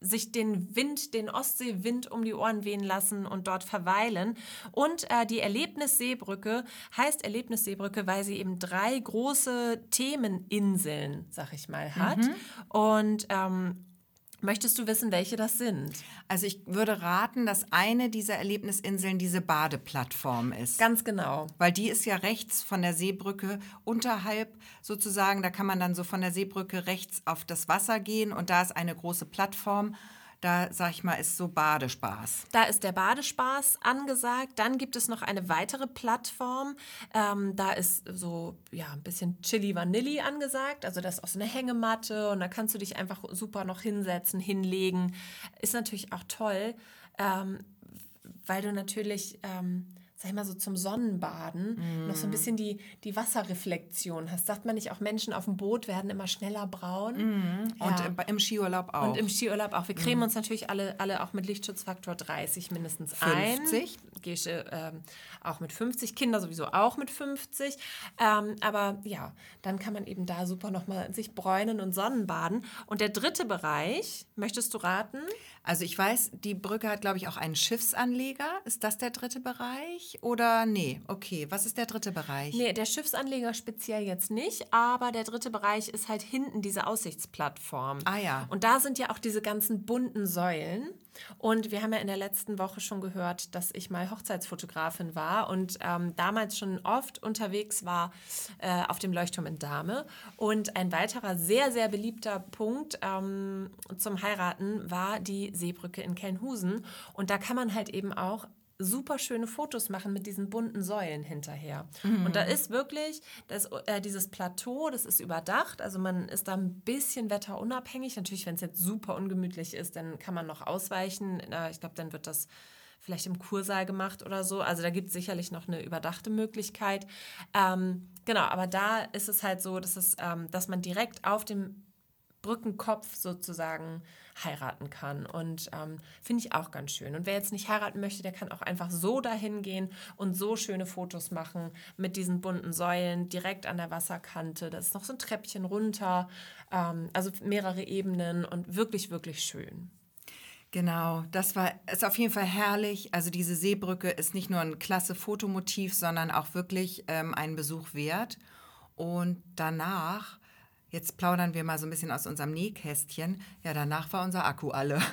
[0.00, 4.36] sich den Wind, den Ostseewind um die Ohren wehen lassen und dort verweilen.
[4.72, 6.64] Und äh, die Erlebnisseebrücke
[6.96, 12.18] heißt Erlebnisseebrücke, weil sie eben drei große Themeninseln, sag ich mal, hat.
[12.18, 12.34] Mhm.
[12.68, 13.86] Und ähm,
[14.42, 15.92] Möchtest du wissen, welche das sind?
[16.28, 20.78] Also ich würde raten, dass eine dieser Erlebnisinseln diese Badeplattform ist.
[20.78, 21.46] Ganz genau.
[21.56, 25.42] Weil die ist ja rechts von der Seebrücke unterhalb sozusagen.
[25.42, 28.60] Da kann man dann so von der Seebrücke rechts auf das Wasser gehen und da
[28.60, 29.94] ist eine große Plattform
[30.40, 32.44] da, sag ich mal, ist so Badespaß.
[32.52, 34.58] Da ist der Badespaß angesagt.
[34.58, 36.76] Dann gibt es noch eine weitere Plattform.
[37.14, 40.84] Ähm, da ist so ja, ein bisschen Chili Vanilli angesagt.
[40.84, 43.80] Also das ist auch so eine Hängematte und da kannst du dich einfach super noch
[43.80, 45.14] hinsetzen, hinlegen.
[45.60, 46.74] Ist natürlich auch toll,
[47.18, 47.60] ähm,
[48.46, 49.38] weil du natürlich...
[49.42, 52.06] Ähm, sag ich mal so zum Sonnenbaden mm.
[52.08, 54.46] noch so ein bisschen die, die Wasserreflexion hast.
[54.46, 57.16] Sagt man nicht auch, Menschen auf dem Boot werden immer schneller braun?
[57.16, 57.74] Mm.
[57.78, 57.86] Ja.
[57.86, 59.08] Und im, im, Skiurlaub auch.
[59.08, 59.88] Und im Skiurlaub auch.
[59.88, 60.24] Wir cremen mm.
[60.24, 63.98] uns natürlich alle, alle auch mit Lichtschutzfaktor 30 mindestens 50?
[64.22, 65.02] Gesche ähm,
[65.42, 67.76] auch mit 50, Kinder sowieso auch mit 50.
[68.18, 72.64] Ähm, aber ja, dann kann man eben da super nochmal sich bräunen und Sonnenbaden.
[72.86, 75.18] Und der dritte Bereich, möchtest du raten?
[75.66, 78.48] Also ich weiß, die Brücke hat, glaube ich, auch einen Schiffsanleger.
[78.64, 80.16] Ist das der dritte Bereich?
[80.22, 81.46] Oder nee, okay.
[81.50, 82.54] Was ist der dritte Bereich?
[82.54, 87.98] Nee, der Schiffsanleger speziell jetzt nicht, aber der dritte Bereich ist halt hinten diese Aussichtsplattform.
[88.04, 88.46] Ah ja.
[88.48, 90.88] Und da sind ja auch diese ganzen bunten Säulen.
[91.38, 95.48] Und wir haben ja in der letzten Woche schon gehört, dass ich mal Hochzeitsfotografin war
[95.48, 98.12] und ähm, damals schon oft unterwegs war
[98.58, 100.06] äh, auf dem Leuchtturm in Dahme.
[100.36, 106.84] Und ein weiterer sehr, sehr beliebter Punkt ähm, zum Heiraten war die Seebrücke in Kelnhusen.
[107.14, 108.46] Und da kann man halt eben auch
[108.78, 111.88] super schöne Fotos machen mit diesen bunten Säulen hinterher.
[112.02, 112.26] Mhm.
[112.26, 115.80] Und da ist wirklich das, äh, dieses Plateau, das ist überdacht.
[115.80, 118.16] Also man ist da ein bisschen wetterunabhängig.
[118.16, 121.40] Natürlich, wenn es jetzt super ungemütlich ist, dann kann man noch ausweichen.
[121.40, 122.48] Äh, ich glaube, dann wird das
[123.00, 124.60] vielleicht im Kursaal gemacht oder so.
[124.60, 127.06] Also da gibt es sicherlich noch eine überdachte Möglichkeit.
[127.54, 131.44] Ähm, genau, aber da ist es halt so, dass, es, ähm, dass man direkt auf
[131.44, 131.85] dem
[132.46, 134.02] Brückenkopf sozusagen
[134.44, 135.26] heiraten kann.
[135.26, 137.16] Und ähm, finde ich auch ganz schön.
[137.16, 140.54] Und wer jetzt nicht heiraten möchte, der kann auch einfach so dahin gehen und so
[140.54, 144.70] schöne Fotos machen mit diesen bunten Säulen direkt an der Wasserkante.
[144.70, 146.28] Da ist noch so ein Treppchen runter,
[146.70, 149.90] ähm, also mehrere Ebenen und wirklich, wirklich schön.
[150.70, 153.14] Genau, das war ist auf jeden Fall herrlich.
[153.14, 157.94] Also diese Seebrücke ist nicht nur ein klasse Fotomotiv, sondern auch wirklich ähm, einen Besuch
[157.94, 158.38] wert.
[158.94, 160.38] Und danach
[160.90, 163.40] Jetzt plaudern wir mal so ein bisschen aus unserem Nähkästchen.
[163.64, 165.00] Ja, danach war unser Akku alle.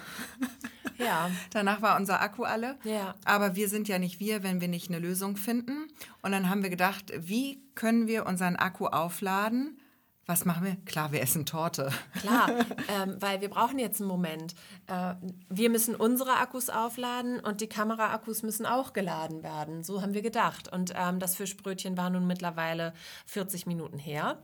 [1.00, 1.32] Ja.
[1.52, 2.78] danach war unser Akku alle.
[2.84, 3.16] Ja.
[3.26, 5.88] Aber wir sind ja nicht wir, wenn wir nicht eine Lösung finden.
[6.22, 9.82] Und dann haben wir gedacht, wie können wir unseren Akku aufladen?
[10.26, 10.78] Was machen wir?
[10.86, 11.92] Klar, wir essen Torte.
[12.22, 12.50] Klar,
[12.88, 14.56] ähm, weil wir brauchen jetzt einen Moment.
[14.88, 15.16] Äh,
[15.50, 19.84] wir müssen unsere Akkus aufladen und die Kameraakkus müssen auch geladen werden.
[19.84, 20.72] So haben wir gedacht.
[20.72, 22.94] Und ähm, das Fischbrötchen war nun mittlerweile
[23.26, 24.38] 40 Minuten her.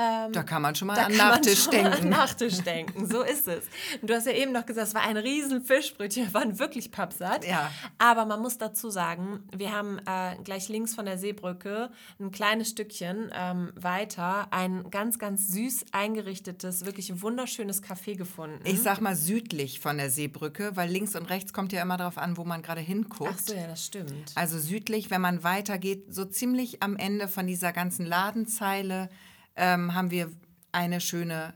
[0.00, 1.92] Ähm, da kann man schon mal an Nachtisch denken.
[1.92, 3.64] An Nachtisch denken, so ist es.
[4.02, 7.46] Du hast ja eben noch gesagt, es war ein riesen Fischbrötchen, wir waren wirklich pappsatt.
[7.46, 7.70] Ja.
[7.98, 12.70] Aber man muss dazu sagen, wir haben äh, gleich links von der Seebrücke ein kleines
[12.70, 18.60] Stückchen ähm, weiter ein ganz, ganz süß eingerichtetes, wirklich wunderschönes Café gefunden.
[18.64, 22.16] Ich sag mal südlich von der Seebrücke, weil links und rechts kommt ja immer darauf
[22.16, 23.34] an, wo man gerade hinguckt.
[23.34, 24.32] Ach so, ja, das stimmt.
[24.34, 29.10] Also südlich, wenn man weitergeht, so ziemlich am Ende von dieser ganzen Ladenzeile
[29.60, 30.32] ähm, haben wir
[30.72, 31.54] eine schöne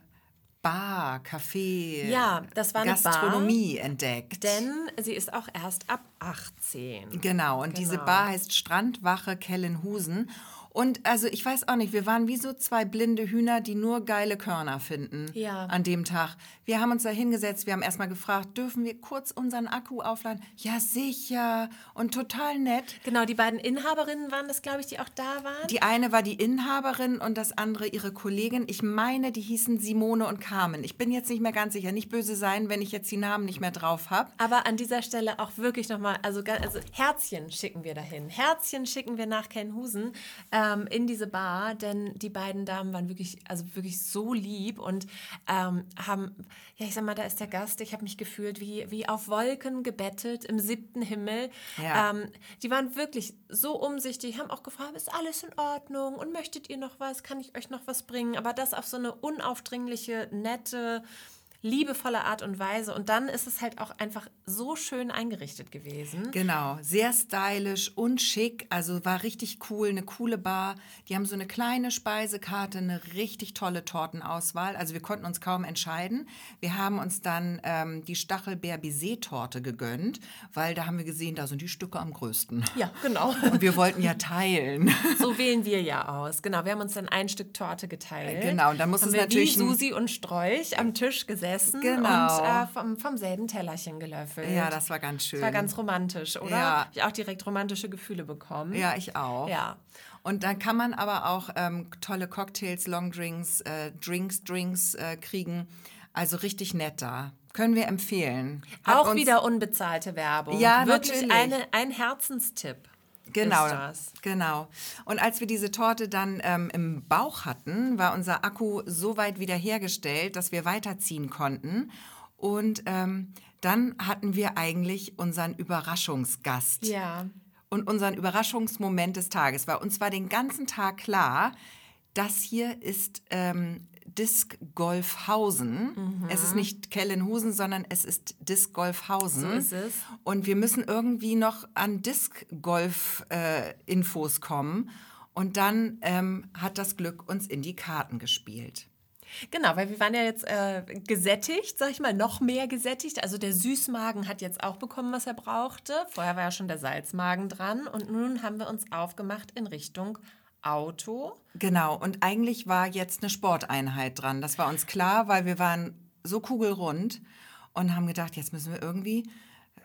[0.62, 4.42] Bar, Café, ja, das war Gastronomie Bar, entdeckt.
[4.44, 7.20] Denn sie ist auch erst ab 18.
[7.20, 7.78] Genau, und genau.
[7.78, 10.30] diese Bar heißt Strandwache Kellenhusen.
[10.74, 14.04] Und also ich weiß auch nicht, wir waren wie so zwei blinde Hühner, die nur
[14.04, 15.66] geile Körner finden ja.
[15.66, 16.36] an dem Tag.
[16.64, 20.42] Wir haben uns da hingesetzt, wir haben erstmal gefragt, dürfen wir kurz unseren Akku aufladen?
[20.56, 21.70] Ja, sicher.
[21.94, 22.96] Und total nett.
[23.04, 25.68] Genau, die beiden Inhaberinnen waren das, glaube ich, die auch da waren.
[25.70, 28.64] Die eine war die Inhaberin und das andere ihre Kollegin.
[28.66, 30.82] Ich meine, die hießen Simone und Carmen.
[30.82, 31.92] Ich bin jetzt nicht mehr ganz sicher.
[31.92, 34.28] Nicht böse sein, wenn ich jetzt die Namen nicht mehr drauf habe.
[34.38, 38.28] Aber an dieser Stelle auch wirklich nochmal, also, also Herzchen schicken wir dahin.
[38.28, 40.10] Herzchen schicken wir nach Kenhusen.
[40.50, 44.78] Äh, ähm, in diese Bar, denn die beiden Damen waren wirklich, also wirklich so lieb
[44.78, 45.06] und
[45.48, 46.34] ähm, haben,
[46.76, 49.28] ja, ich sag mal, da ist der Gast, ich habe mich gefühlt wie, wie auf
[49.28, 51.50] Wolken gebettet im siebten Himmel.
[51.82, 52.10] Ja.
[52.10, 52.28] Ähm,
[52.62, 56.76] die waren wirklich so umsichtig, haben auch gefragt, ist alles in Ordnung und möchtet ihr
[56.76, 58.36] noch was, kann ich euch noch was bringen?
[58.36, 61.02] Aber das auf so eine unaufdringliche, nette,
[61.64, 62.94] liebevolle Art und Weise.
[62.94, 66.30] Und dann ist es halt auch einfach so schön eingerichtet gewesen.
[66.30, 68.66] Genau, sehr stylisch und schick.
[68.68, 70.74] Also war richtig cool, eine coole Bar.
[71.08, 74.76] Die haben so eine kleine Speisekarte, eine richtig tolle Tortenauswahl.
[74.76, 76.28] Also wir konnten uns kaum entscheiden.
[76.60, 80.20] Wir haben uns dann ähm, die Stachelbeer-Baiser-Torte gegönnt,
[80.52, 82.62] weil da haben wir gesehen, da sind die Stücke am größten.
[82.76, 83.34] Ja, genau.
[83.50, 84.94] Und wir wollten ja teilen.
[85.18, 86.42] So wählen wir ja aus.
[86.42, 88.42] Genau, wir haben uns dann ein Stück Torte geteilt.
[88.42, 89.54] Genau, und dann muss es wir natürlich...
[89.54, 92.38] Wie Susi und Strolch am Tisch gesessen gegessen genau.
[92.38, 94.50] und äh, vom, vom selben Tellerchen gelöffelt.
[94.50, 95.40] Ja, das war ganz schön.
[95.40, 96.50] Das war ganz romantisch, oder?
[96.50, 96.80] Ja.
[96.80, 98.74] Hab ich auch direkt romantische Gefühle bekommen.
[98.74, 99.48] Ja, ich auch.
[99.48, 99.76] Ja.
[100.22, 105.68] Und dann kann man aber auch ähm, tolle Cocktails, Longdrinks, äh, Drinks, Drinks äh, kriegen.
[106.12, 107.32] Also richtig nett da.
[107.52, 108.62] Können wir empfehlen.
[108.82, 110.58] Hat auch wieder unbezahlte Werbung.
[110.58, 111.32] Ja, Wirklich natürlich.
[111.32, 112.88] Eine, ein Herzenstipp.
[113.34, 113.66] Genau,
[114.22, 114.68] genau.
[115.04, 119.38] Und als wir diese Torte dann ähm, im Bauch hatten, war unser Akku so weit
[119.38, 121.90] wiederhergestellt, dass wir weiterziehen konnten.
[122.36, 126.86] Und ähm, dann hatten wir eigentlich unseren Überraschungsgast.
[126.86, 127.26] Ja.
[127.68, 131.52] Und unseren Überraschungsmoment des Tages war uns war den ganzen Tag klar,
[132.14, 133.88] das hier ist ähm,
[134.18, 136.26] Disc Golfhausen.
[136.28, 139.42] Es ist nicht Kellenhusen, sondern es ist Disc Golfhausen.
[139.42, 139.92] So ist es.
[140.22, 144.90] Und wir müssen irgendwie noch an Disc Golf äh, Infos kommen.
[145.34, 148.86] Und dann ähm, hat das Glück uns in die Karten gespielt.
[149.50, 153.22] Genau, weil wir waren ja jetzt äh, gesättigt, sag ich mal, noch mehr gesättigt.
[153.22, 155.92] Also der Süßmagen hat jetzt auch bekommen, was er brauchte.
[156.10, 157.86] Vorher war ja schon der Salzmagen dran.
[157.86, 160.18] Und nun haben wir uns aufgemacht in Richtung
[160.64, 161.32] Auto.
[161.54, 164.40] Genau, und eigentlich war jetzt eine Sporteinheit dran.
[164.40, 165.94] Das war uns klar, weil wir waren
[166.24, 167.20] so kugelrund
[167.74, 169.28] und haben gedacht, jetzt müssen wir irgendwie,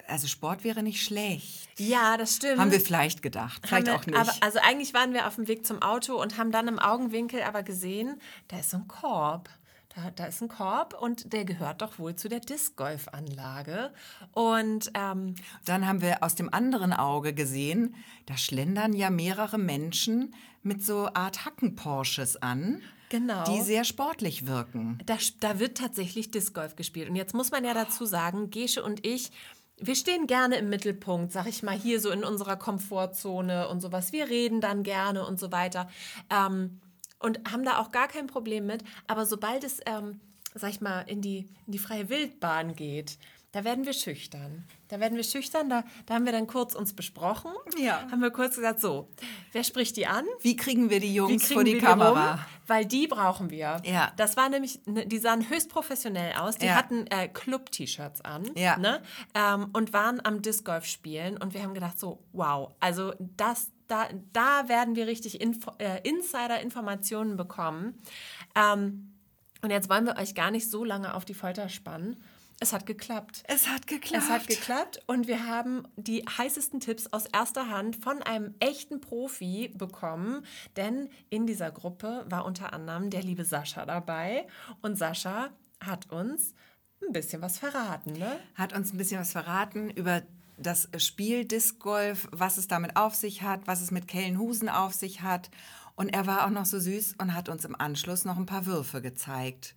[0.07, 1.69] also Sport wäre nicht schlecht.
[1.77, 2.59] Ja, das stimmt.
[2.59, 4.29] Haben wir vielleicht gedacht, vielleicht Haben auch wir- nicht.
[4.29, 7.43] Aber, also eigentlich waren wir auf dem Weg zum Auto und haben dann im Augenwinkel
[7.43, 9.49] aber gesehen, da ist so ein Korb.
[9.95, 13.91] Da, da ist ein Korb und der gehört doch wohl zu der Disc-Golf-Anlage.
[14.33, 17.95] Und ähm, Dann haben wir aus dem anderen Auge gesehen,
[18.27, 20.33] da schlendern ja mehrere Menschen
[20.63, 23.43] mit so Art Hacken-Porsches an, Genau.
[23.45, 24.99] die sehr sportlich wirken.
[25.05, 27.09] da, da wird tatsächlich Disc Golf gespielt.
[27.09, 29.31] Und jetzt muss man ja dazu sagen, Gesche und ich,
[29.77, 34.11] wir stehen gerne im Mittelpunkt, sag ich mal, hier so in unserer Komfortzone und sowas.
[34.11, 35.89] Wir reden dann gerne und so weiter.
[36.29, 36.79] Ähm,
[37.19, 38.83] und haben da auch gar kein Problem mit.
[39.07, 40.19] Aber sobald es, ähm,
[40.53, 43.17] sag ich mal, in die, in die freie Wildbahn geht,
[43.51, 44.65] da werden wir schüchtern.
[44.89, 45.69] Da werden wir schüchtern.
[45.69, 47.51] Da, da haben wir dann kurz uns besprochen.
[47.77, 48.07] Ja.
[48.11, 49.09] Haben wir kurz gesagt, so,
[49.53, 50.25] wer spricht die an?
[50.41, 52.31] Wie kriegen wir die Jungs vor die Kamera?
[52.33, 52.39] rum?
[52.67, 53.81] Weil die brauchen wir.
[53.85, 54.11] Ja.
[54.17, 56.57] Das war nämlich, ne, die sahen höchst professionell aus.
[56.57, 56.75] Die Ja.
[56.75, 58.77] hatten äh, Club-T-Shirts an Ja.
[58.77, 59.01] ne?
[59.33, 61.37] ähm, und waren am Disc Golf spielen.
[61.37, 66.07] Und wir haben gedacht, so, wow, also das, da, da werden wir richtig Info, äh,
[66.07, 67.99] Insider-Informationen bekommen.
[68.55, 69.13] Ähm,
[69.61, 72.23] und jetzt wollen wir euch gar nicht so lange auf die Folter spannen.
[72.61, 73.43] Es hat geklappt.
[73.47, 74.23] Es hat geklappt.
[74.23, 78.99] Es hat geklappt und wir haben die heißesten Tipps aus erster Hand von einem echten
[78.99, 80.45] Profi bekommen,
[80.75, 84.45] denn in dieser Gruppe war unter anderem der liebe Sascha dabei
[84.81, 86.53] und Sascha hat uns
[87.01, 88.39] ein bisschen was verraten, ne?
[88.55, 90.21] hat uns ein bisschen was verraten über
[90.57, 94.93] das Spiel Disc Golf, was es damit auf sich hat, was es mit Kellenhusen auf
[94.93, 95.49] sich hat.
[95.95, 98.65] Und er war auch noch so süß und hat uns im Anschluss noch ein paar
[98.65, 99.75] Würfe gezeigt.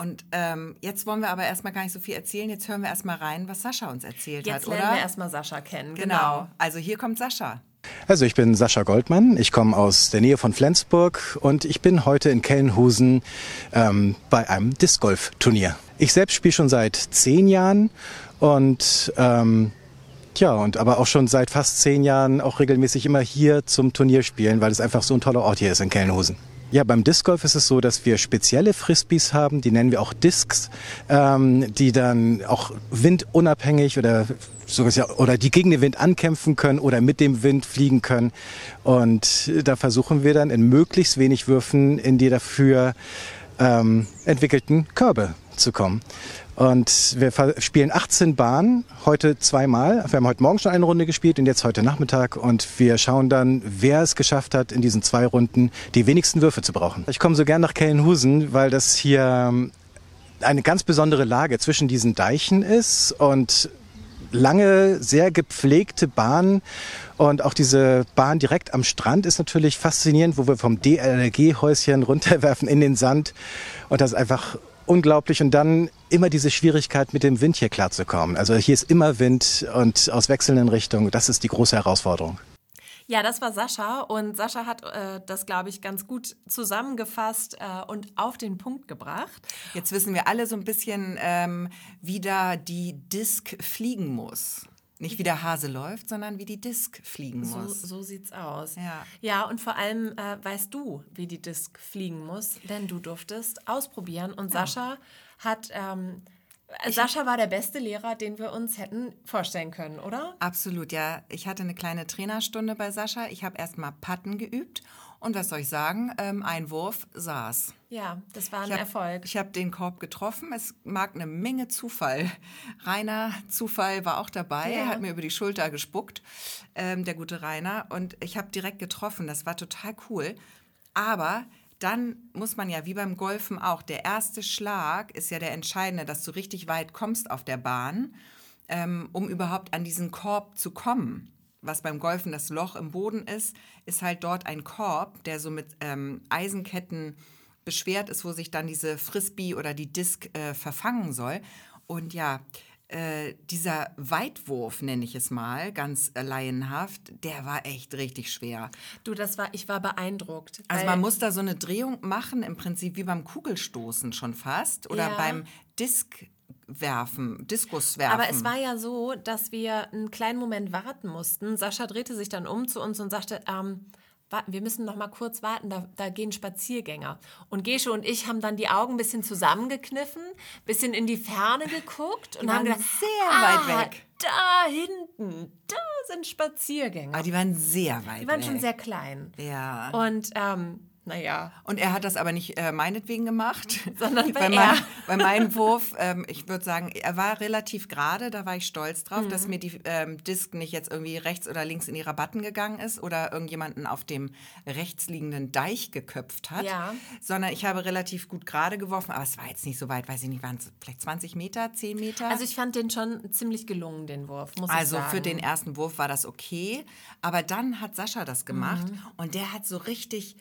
[0.00, 2.48] Und ähm, jetzt wollen wir aber erstmal gar nicht so viel erzählen.
[2.48, 4.94] Jetzt hören wir erstmal rein, was Sascha uns erzählt Jetzt hat, lernen oder?
[4.94, 5.94] wir erstmal Sascha kennen.
[5.94, 6.48] genau.
[6.56, 7.60] Also hier kommt Sascha.
[8.08, 12.06] Also ich bin Sascha Goldmann, ich komme aus der Nähe von Flensburg und ich bin
[12.06, 13.22] heute in Kellenhusen
[13.72, 15.76] ähm, bei einem Disc Golf Turnier.
[15.98, 17.90] Ich selbst spiele schon seit zehn Jahren
[18.38, 19.72] und ähm,
[20.36, 24.22] ja und aber auch schon seit fast zehn Jahren auch regelmäßig immer hier zum Turnier
[24.22, 26.36] spielen, weil es einfach so ein toller Ort hier ist in Kellenhusen.
[26.72, 30.00] Ja, beim Disc Golf ist es so, dass wir spezielle Frisbees haben, die nennen wir
[30.00, 30.70] auch Discs,
[31.08, 34.26] ähm, die dann auch windunabhängig oder
[34.66, 38.30] sogar oder die gegen den Wind ankämpfen können oder mit dem Wind fliegen können.
[38.84, 42.94] Und da versuchen wir dann in möglichst wenig Würfen in die dafür
[43.58, 46.02] ähm, entwickelten Körbe zu kommen.
[46.60, 50.04] Und wir spielen 18 Bahnen, heute zweimal.
[50.06, 52.36] Wir haben heute Morgen schon eine Runde gespielt und jetzt heute Nachmittag.
[52.36, 56.60] Und wir schauen dann, wer es geschafft hat, in diesen zwei Runden die wenigsten Würfe
[56.60, 57.06] zu brauchen.
[57.08, 59.70] Ich komme so gern nach Kellenhusen, weil das hier ähm,
[60.42, 63.70] eine ganz besondere Lage zwischen diesen Deichen ist und
[64.30, 66.60] lange, sehr gepflegte Bahn.
[67.16, 72.68] Und auch diese Bahn direkt am Strand ist natürlich faszinierend, wo wir vom DLRG-Häuschen runterwerfen
[72.68, 73.32] in den Sand.
[73.88, 74.58] Und das ist einfach
[74.90, 75.40] unglaublich.
[75.40, 78.36] Und dann immer diese Schwierigkeit, mit dem Wind hier klarzukommen.
[78.36, 81.10] Also hier ist immer Wind und aus wechselnden Richtungen.
[81.10, 82.38] Das ist die große Herausforderung.
[83.06, 87.90] Ja, das war Sascha und Sascha hat äh, das, glaube ich, ganz gut zusammengefasst äh,
[87.90, 89.42] und auf den Punkt gebracht.
[89.74, 91.68] Jetzt wissen wir alle so ein bisschen, ähm,
[92.00, 94.66] wie da die Disc fliegen muss.
[95.00, 97.80] Nicht wie der Hase läuft, sondern wie die Disc fliegen So, muss.
[97.80, 98.76] so sieht's aus.
[98.76, 99.06] Ja.
[99.20, 103.66] ja, und vor allem äh, weißt du, wie die Disc fliegen muss, denn du durftest
[103.66, 104.32] ausprobieren.
[104.32, 104.98] Und Sascha
[105.38, 105.70] hat.
[105.72, 106.22] Ähm,
[106.88, 110.36] Sascha war der beste Lehrer, den wir uns hätten vorstellen können, oder?
[110.38, 111.22] Absolut, ja.
[111.28, 113.26] Ich hatte eine kleine Trainerstunde bei Sascha.
[113.28, 114.82] Ich habe erst mal Patten geübt.
[115.20, 116.12] Und was soll ich sagen?
[116.18, 117.74] Ähm, ein Wurf saß.
[117.90, 119.24] Ja, das war ein Ich hab, Erfolg.
[119.26, 120.50] Ich habe den Korb getroffen.
[120.54, 122.30] Es mag eine Menge Zufall.
[122.84, 124.86] Rainer Zufall war auch dabei, Ja.
[124.86, 126.22] hat mir über die Schulter gespuckt,
[126.74, 127.86] ähm, der gute Rainer.
[127.90, 129.26] Und ich habe direkt getroffen.
[129.26, 130.34] Das war total cool.
[130.94, 131.44] Aber
[131.80, 136.04] dann muss man ja, wie beim Golfen auch, der erste Schlag ist ja der entscheidende,
[136.06, 138.14] dass du richtig weit kommst auf der Bahn,
[138.68, 141.30] ähm, um überhaupt an diesen Korb zu kommen.
[141.62, 143.54] Was beim Golfen das Loch im Boden ist,
[143.86, 147.16] ist halt dort ein Korb, der so mit ähm, Eisenketten
[147.64, 151.40] beschwert ist, wo sich dann diese Frisbee oder die Disc äh, verfangen soll.
[151.86, 152.40] Und ja,
[152.88, 158.70] äh, dieser Weitwurf, nenne ich es mal, ganz äh, laienhaft, der war echt richtig schwer.
[159.04, 160.62] Du, das war, ich war beeindruckt.
[160.68, 164.90] Also man muss da so eine Drehung machen, im Prinzip wie beim Kugelstoßen schon fast
[164.90, 165.16] oder Ja.
[165.16, 165.44] beim
[166.68, 168.14] Diskwerfen, Diskuswerfen.
[168.14, 171.56] Aber es war ja so, dass wir einen kleinen Moment warten mussten.
[171.56, 173.86] Sascha drehte sich dann um zu uns und sagte, ähm,
[174.46, 177.18] wir müssen noch mal kurz warten, da, da gehen Spaziergänger.
[177.48, 180.22] Und Gesche und ich haben dann die Augen ein bisschen zusammengekniffen,
[180.66, 184.06] bisschen in die Ferne geguckt und haben gedacht, sehr weit ah, weg.
[184.18, 185.76] Da hinten, da
[186.06, 187.14] sind Spaziergänger.
[187.14, 188.46] Aber die waren sehr weit die waren weg.
[188.46, 189.32] schon sehr klein.
[189.36, 189.90] Ja.
[189.90, 194.50] Und ähm, naja, Und er hat das aber nicht äh, meinetwegen gemacht, Sondern bei, weil
[194.50, 195.94] mein, bei meinem Wurf.
[195.98, 199.50] Ähm, ich würde sagen, er war relativ gerade, da war ich stolz drauf, dass Mhm.
[199.50, 203.02] mir die ähm, Disc nicht jetzt irgendwie rechts oder links in die Rabatten gegangen ist
[203.02, 204.30] oder irgendjemanden auf dem
[204.66, 206.94] rechts liegenden Deich geköpft hat, Ja.
[207.20, 210.22] sondern ich habe relativ gut gerade geworfen, aber es war jetzt nicht so weit, weiß
[210.22, 212.28] ich nicht, waren es vielleicht 20 Meter, 10 Meter?
[212.28, 215.10] also ich fand den schon ziemlich gelungen, den Wurf, muss ich Also sagen.
[215.10, 216.84] für den ersten Wurf war das okay,
[217.22, 218.98] aber dann hat Sascha das gemacht Mhm.
[219.16, 220.36] und der hat so richtig,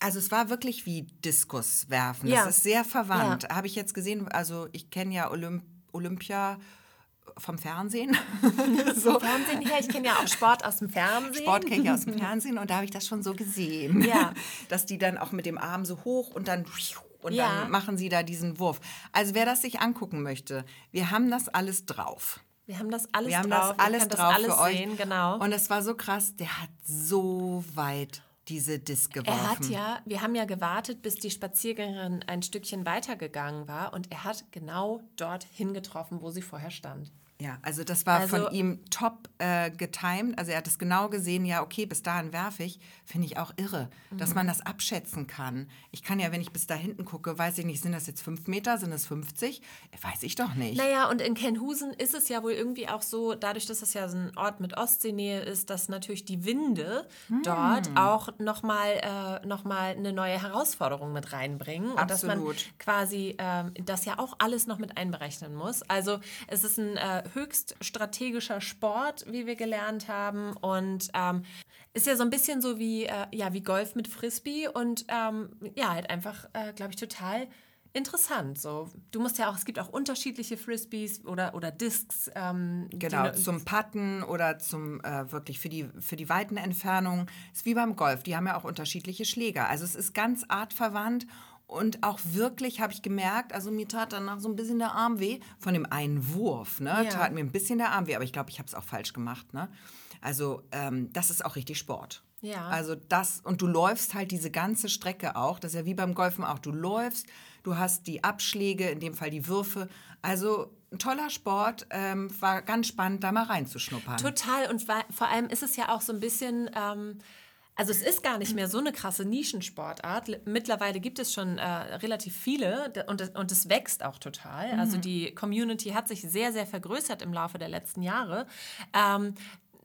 [0.00, 2.28] also es war wirklich wie Diskus werfen.
[2.28, 2.44] Ja.
[2.44, 3.48] Das ist sehr verwandt.
[3.48, 6.58] Habe ich jetzt gesehen, also ich kenne ja Olymp Olympia
[7.38, 8.16] vom Fernsehen.
[8.96, 9.18] so.
[9.18, 11.42] Fernsehen her, ich kenne ja auch Sport aus dem Fernsehen.
[11.42, 14.02] Sport kenne ich aus dem Fernsehen und da habe ich das schon so gesehen.
[14.02, 14.32] Ja.
[14.68, 16.64] Dass die dann auch mit dem Arm so hoch und dann
[17.22, 17.60] und Ja.
[17.62, 18.80] dann machen sie da diesen Wurf.
[19.12, 22.40] Also wer das sich angucken möchte, wir haben das alles drauf.
[22.66, 23.74] Wir haben das alles Wir haben drauf.
[23.76, 24.76] das alles drauf das alles für euch.
[24.76, 25.38] sehen, genau.
[25.38, 29.38] Und es war so krass, der hat so weit diese Disc geworfen.
[29.38, 34.10] er hat ja, wir haben ja gewartet, bis die Spaziergängerin ein Stückchen weitergegangen war und
[34.10, 37.12] er hat genau dort hingetroffen, wo sie vorher stand.
[37.40, 40.38] Ja, also das war Also- von ihm top äh, getimed.
[40.38, 42.78] Also er hat es genau gesehen, ja, okay, bis dahin werfe ich.
[43.04, 44.34] Finde ich auch irre, dass Mhm.
[44.36, 45.68] man das abschätzen kann.
[45.90, 48.22] Ich kann ja, wenn ich bis da hinten gucke, weiß ich nicht, sind das jetzt
[48.22, 49.60] fünf Meter, sind es 50?
[50.00, 50.76] Weiß ich doch nicht.
[50.78, 54.08] Naja, und in Kenhusen ist es ja wohl irgendwie auch so, dadurch, dass es ja
[54.08, 57.06] so ein Ort mit Ostseenähe ist, dass natürlich die Winde
[57.42, 57.96] dort Hm.
[57.96, 61.90] auch nochmal äh, noch mal eine neue Herausforderung mit reinbringen.
[61.92, 62.64] Und dass man Absolut.
[62.78, 65.82] quasi ähm, das ja auch alles noch mit einberechnen muss.
[65.82, 70.56] Also es ist ein äh, höchst strategischer Sport, wie wir gelernt haben.
[70.56, 71.42] Und ähm,
[71.92, 75.50] ist ja so ein bisschen so wie, äh, ja, wie Golf mit Frisbee und ähm,
[75.74, 77.46] ja, halt einfach, äh, glaube ich, total
[77.94, 78.60] interessant.
[78.60, 82.30] So, du musst ja auch, es gibt auch unterschiedliche Frisbees oder, oder Discs.
[82.34, 87.30] Ähm, Genau, die, zum Putten oder zum äh, wirklich für die, für die weiten Entfernungen.
[87.52, 89.68] Ist wie beim Golf, die haben ja auch unterschiedliche Schläger.
[89.68, 91.26] Also es ist ganz artverwandt
[91.74, 95.18] und auch wirklich habe ich gemerkt, also mir tat danach so ein bisschen der Arm
[95.18, 96.80] weh von dem einen Wurf.
[96.80, 96.90] Ne?
[97.04, 97.10] Ja.
[97.10, 99.12] Tat mir ein bisschen der Arm weh, aber ich glaube, ich habe es auch falsch
[99.12, 99.52] gemacht.
[99.52, 99.68] Ne?
[100.20, 102.22] Also ähm, das ist auch richtig Sport.
[102.40, 102.68] Ja.
[102.68, 106.14] Also das, und du läufst halt diese ganze Strecke auch, das ist ja wie beim
[106.14, 107.26] Golfen auch, du läufst,
[107.62, 109.88] du hast die Abschläge, in dem Fall die Würfe,
[110.20, 114.18] also ein toller Sport, ähm, war ganz spannend, da mal reinzuschnuppern.
[114.18, 114.70] Total.
[114.70, 116.70] Und vor allem ist es ja auch so ein bisschen.
[116.74, 117.18] Ähm,
[117.76, 120.46] also es ist gar nicht mehr so eine krasse Nischensportart.
[120.46, 124.70] Mittlerweile gibt es schon äh, relativ viele und, es- und es wächst auch total.
[124.78, 128.46] Also die Community hat sich sehr, sehr vergrößert im Laufe der letzten Jahre.
[128.92, 129.34] Ähm,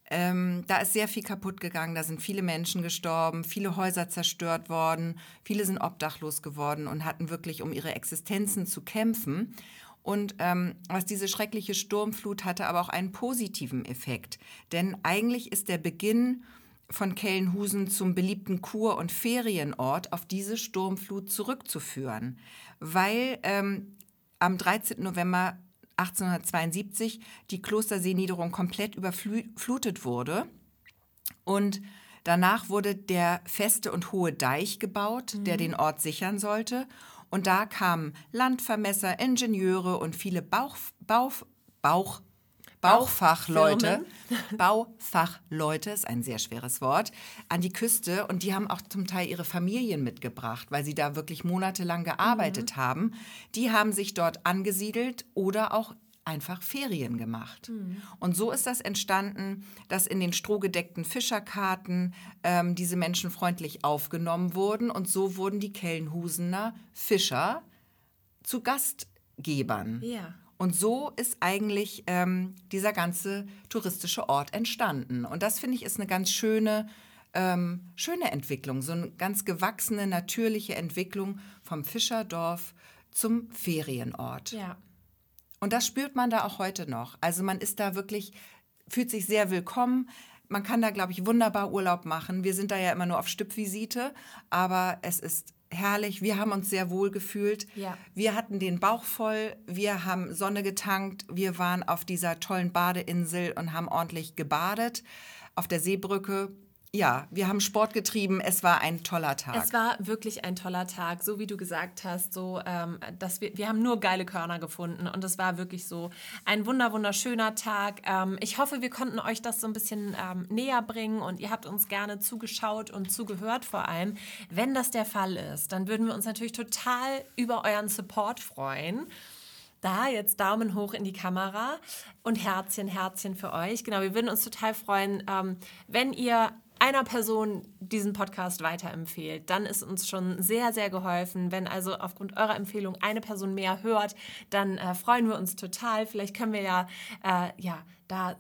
[0.10, 4.70] Ähm, da ist sehr viel kaputt gegangen, da sind viele Menschen gestorben, viele Häuser zerstört
[4.70, 9.56] worden, viele sind obdachlos geworden und hatten wirklich um ihre Existenzen zu kämpfen.
[10.04, 14.38] Und ähm, was diese schreckliche Sturmflut hatte aber auch einen positiven Effekt.
[14.74, 16.44] Denn eigentlich ist der Beginn
[16.90, 22.38] von Kellenhusen zum beliebten Kur- und Ferienort auf diese Sturmflut zurückzuführen,
[22.80, 23.98] weil ähm,
[24.40, 25.02] am 13.
[25.02, 25.58] November
[25.98, 27.20] 1872
[27.52, 30.48] die Klosterseeniederung komplett überflutet wurde
[31.44, 31.82] und
[32.24, 35.44] danach wurde der feste und hohe Deich gebaut, mhm.
[35.46, 36.88] der den Ort sichern sollte
[37.30, 41.34] und da kamen Landvermesser, Ingenieure und viele Bauch, Bauch,
[41.82, 42.22] Bauch
[42.84, 44.06] Bauchfachleute,
[44.58, 47.12] Baufachleute ist ein sehr schweres Wort,
[47.50, 51.16] an die Küste und die haben auch zum Teil ihre Familien mitgebracht, weil sie da
[51.16, 52.82] wirklich monatelang gearbeitet mhm.
[52.82, 53.12] haben.
[53.56, 57.70] Die haben sich dort angesiedelt oder auch einfach Ferien gemacht.
[57.70, 58.02] Mhm.
[58.20, 62.14] Und so ist das entstanden, dass in den strohgedeckten Fischerkarten
[62.44, 67.64] ähm, diese Menschen freundlich aufgenommen wurden und so wurden die Kellenhusener Fischer
[68.44, 70.02] zu Gastgebern.
[70.04, 70.34] Ja.
[70.64, 75.26] Und so ist eigentlich ähm, dieser ganze touristische Ort entstanden.
[75.26, 76.88] Und das finde ich ist eine ganz schöne,
[77.34, 82.74] ähm, schöne Entwicklung, so eine ganz gewachsene, natürliche Entwicklung vom Fischerdorf
[83.12, 84.54] zum Ferienort.
[84.54, 84.78] Ja.
[85.60, 87.18] Und das spürt man da auch heute noch.
[87.20, 88.32] Also man ist da wirklich,
[88.88, 90.10] fühlt sich sehr willkommen.
[90.48, 92.46] Man kann da, glaube ich, wunderbar Urlaub machen.
[92.46, 94.14] Wir sind da ja immer nur auf Stippvisite,
[94.50, 96.22] aber es ist herrlich.
[96.22, 97.68] Wir haben uns sehr wohl gefühlt.
[97.76, 97.98] Ja.
[98.14, 99.56] Wir hatten den Bauch voll.
[99.66, 101.26] Wir haben Sonne getankt.
[101.32, 105.04] Wir waren auf dieser tollen Badeinsel und haben ordentlich gebadet
[105.56, 106.52] auf der Seebrücke
[106.96, 108.40] ja, wir haben Sport getrieben.
[108.40, 109.56] Es war ein toller Tag.
[109.56, 112.34] Es war wirklich ein toller Tag, so wie du gesagt hast.
[112.34, 116.12] So, ähm, dass wir, wir haben nur geile Körner gefunden und es war wirklich so
[116.46, 118.02] ein wunder wunderschöner Tag.
[118.06, 121.50] Ähm, ich hoffe, wir konnten euch das so ein bisschen ähm, näher bringen und ihr
[121.50, 124.16] habt uns gerne zugeschaut und zugehört vor allem.
[124.52, 129.08] Wenn das der Fall ist, dann würden wir uns natürlich total über euren Support freuen.
[129.82, 131.78] Da jetzt Daumen hoch in die Kamera
[132.22, 133.84] und Herzchen, Herzchen für euch.
[133.84, 136.54] Genau, wir würden uns total freuen, ähm, wenn ihr
[136.84, 141.50] einer Person diesen Podcast weiterempfehlt, dann ist uns schon sehr, sehr geholfen.
[141.50, 144.16] Wenn also aufgrund eurer Empfehlung eine Person mehr hört,
[144.50, 146.06] dann äh, freuen wir uns total.
[146.06, 146.88] Vielleicht können wir ja,
[147.24, 147.78] äh, ja
[148.10, 148.36] da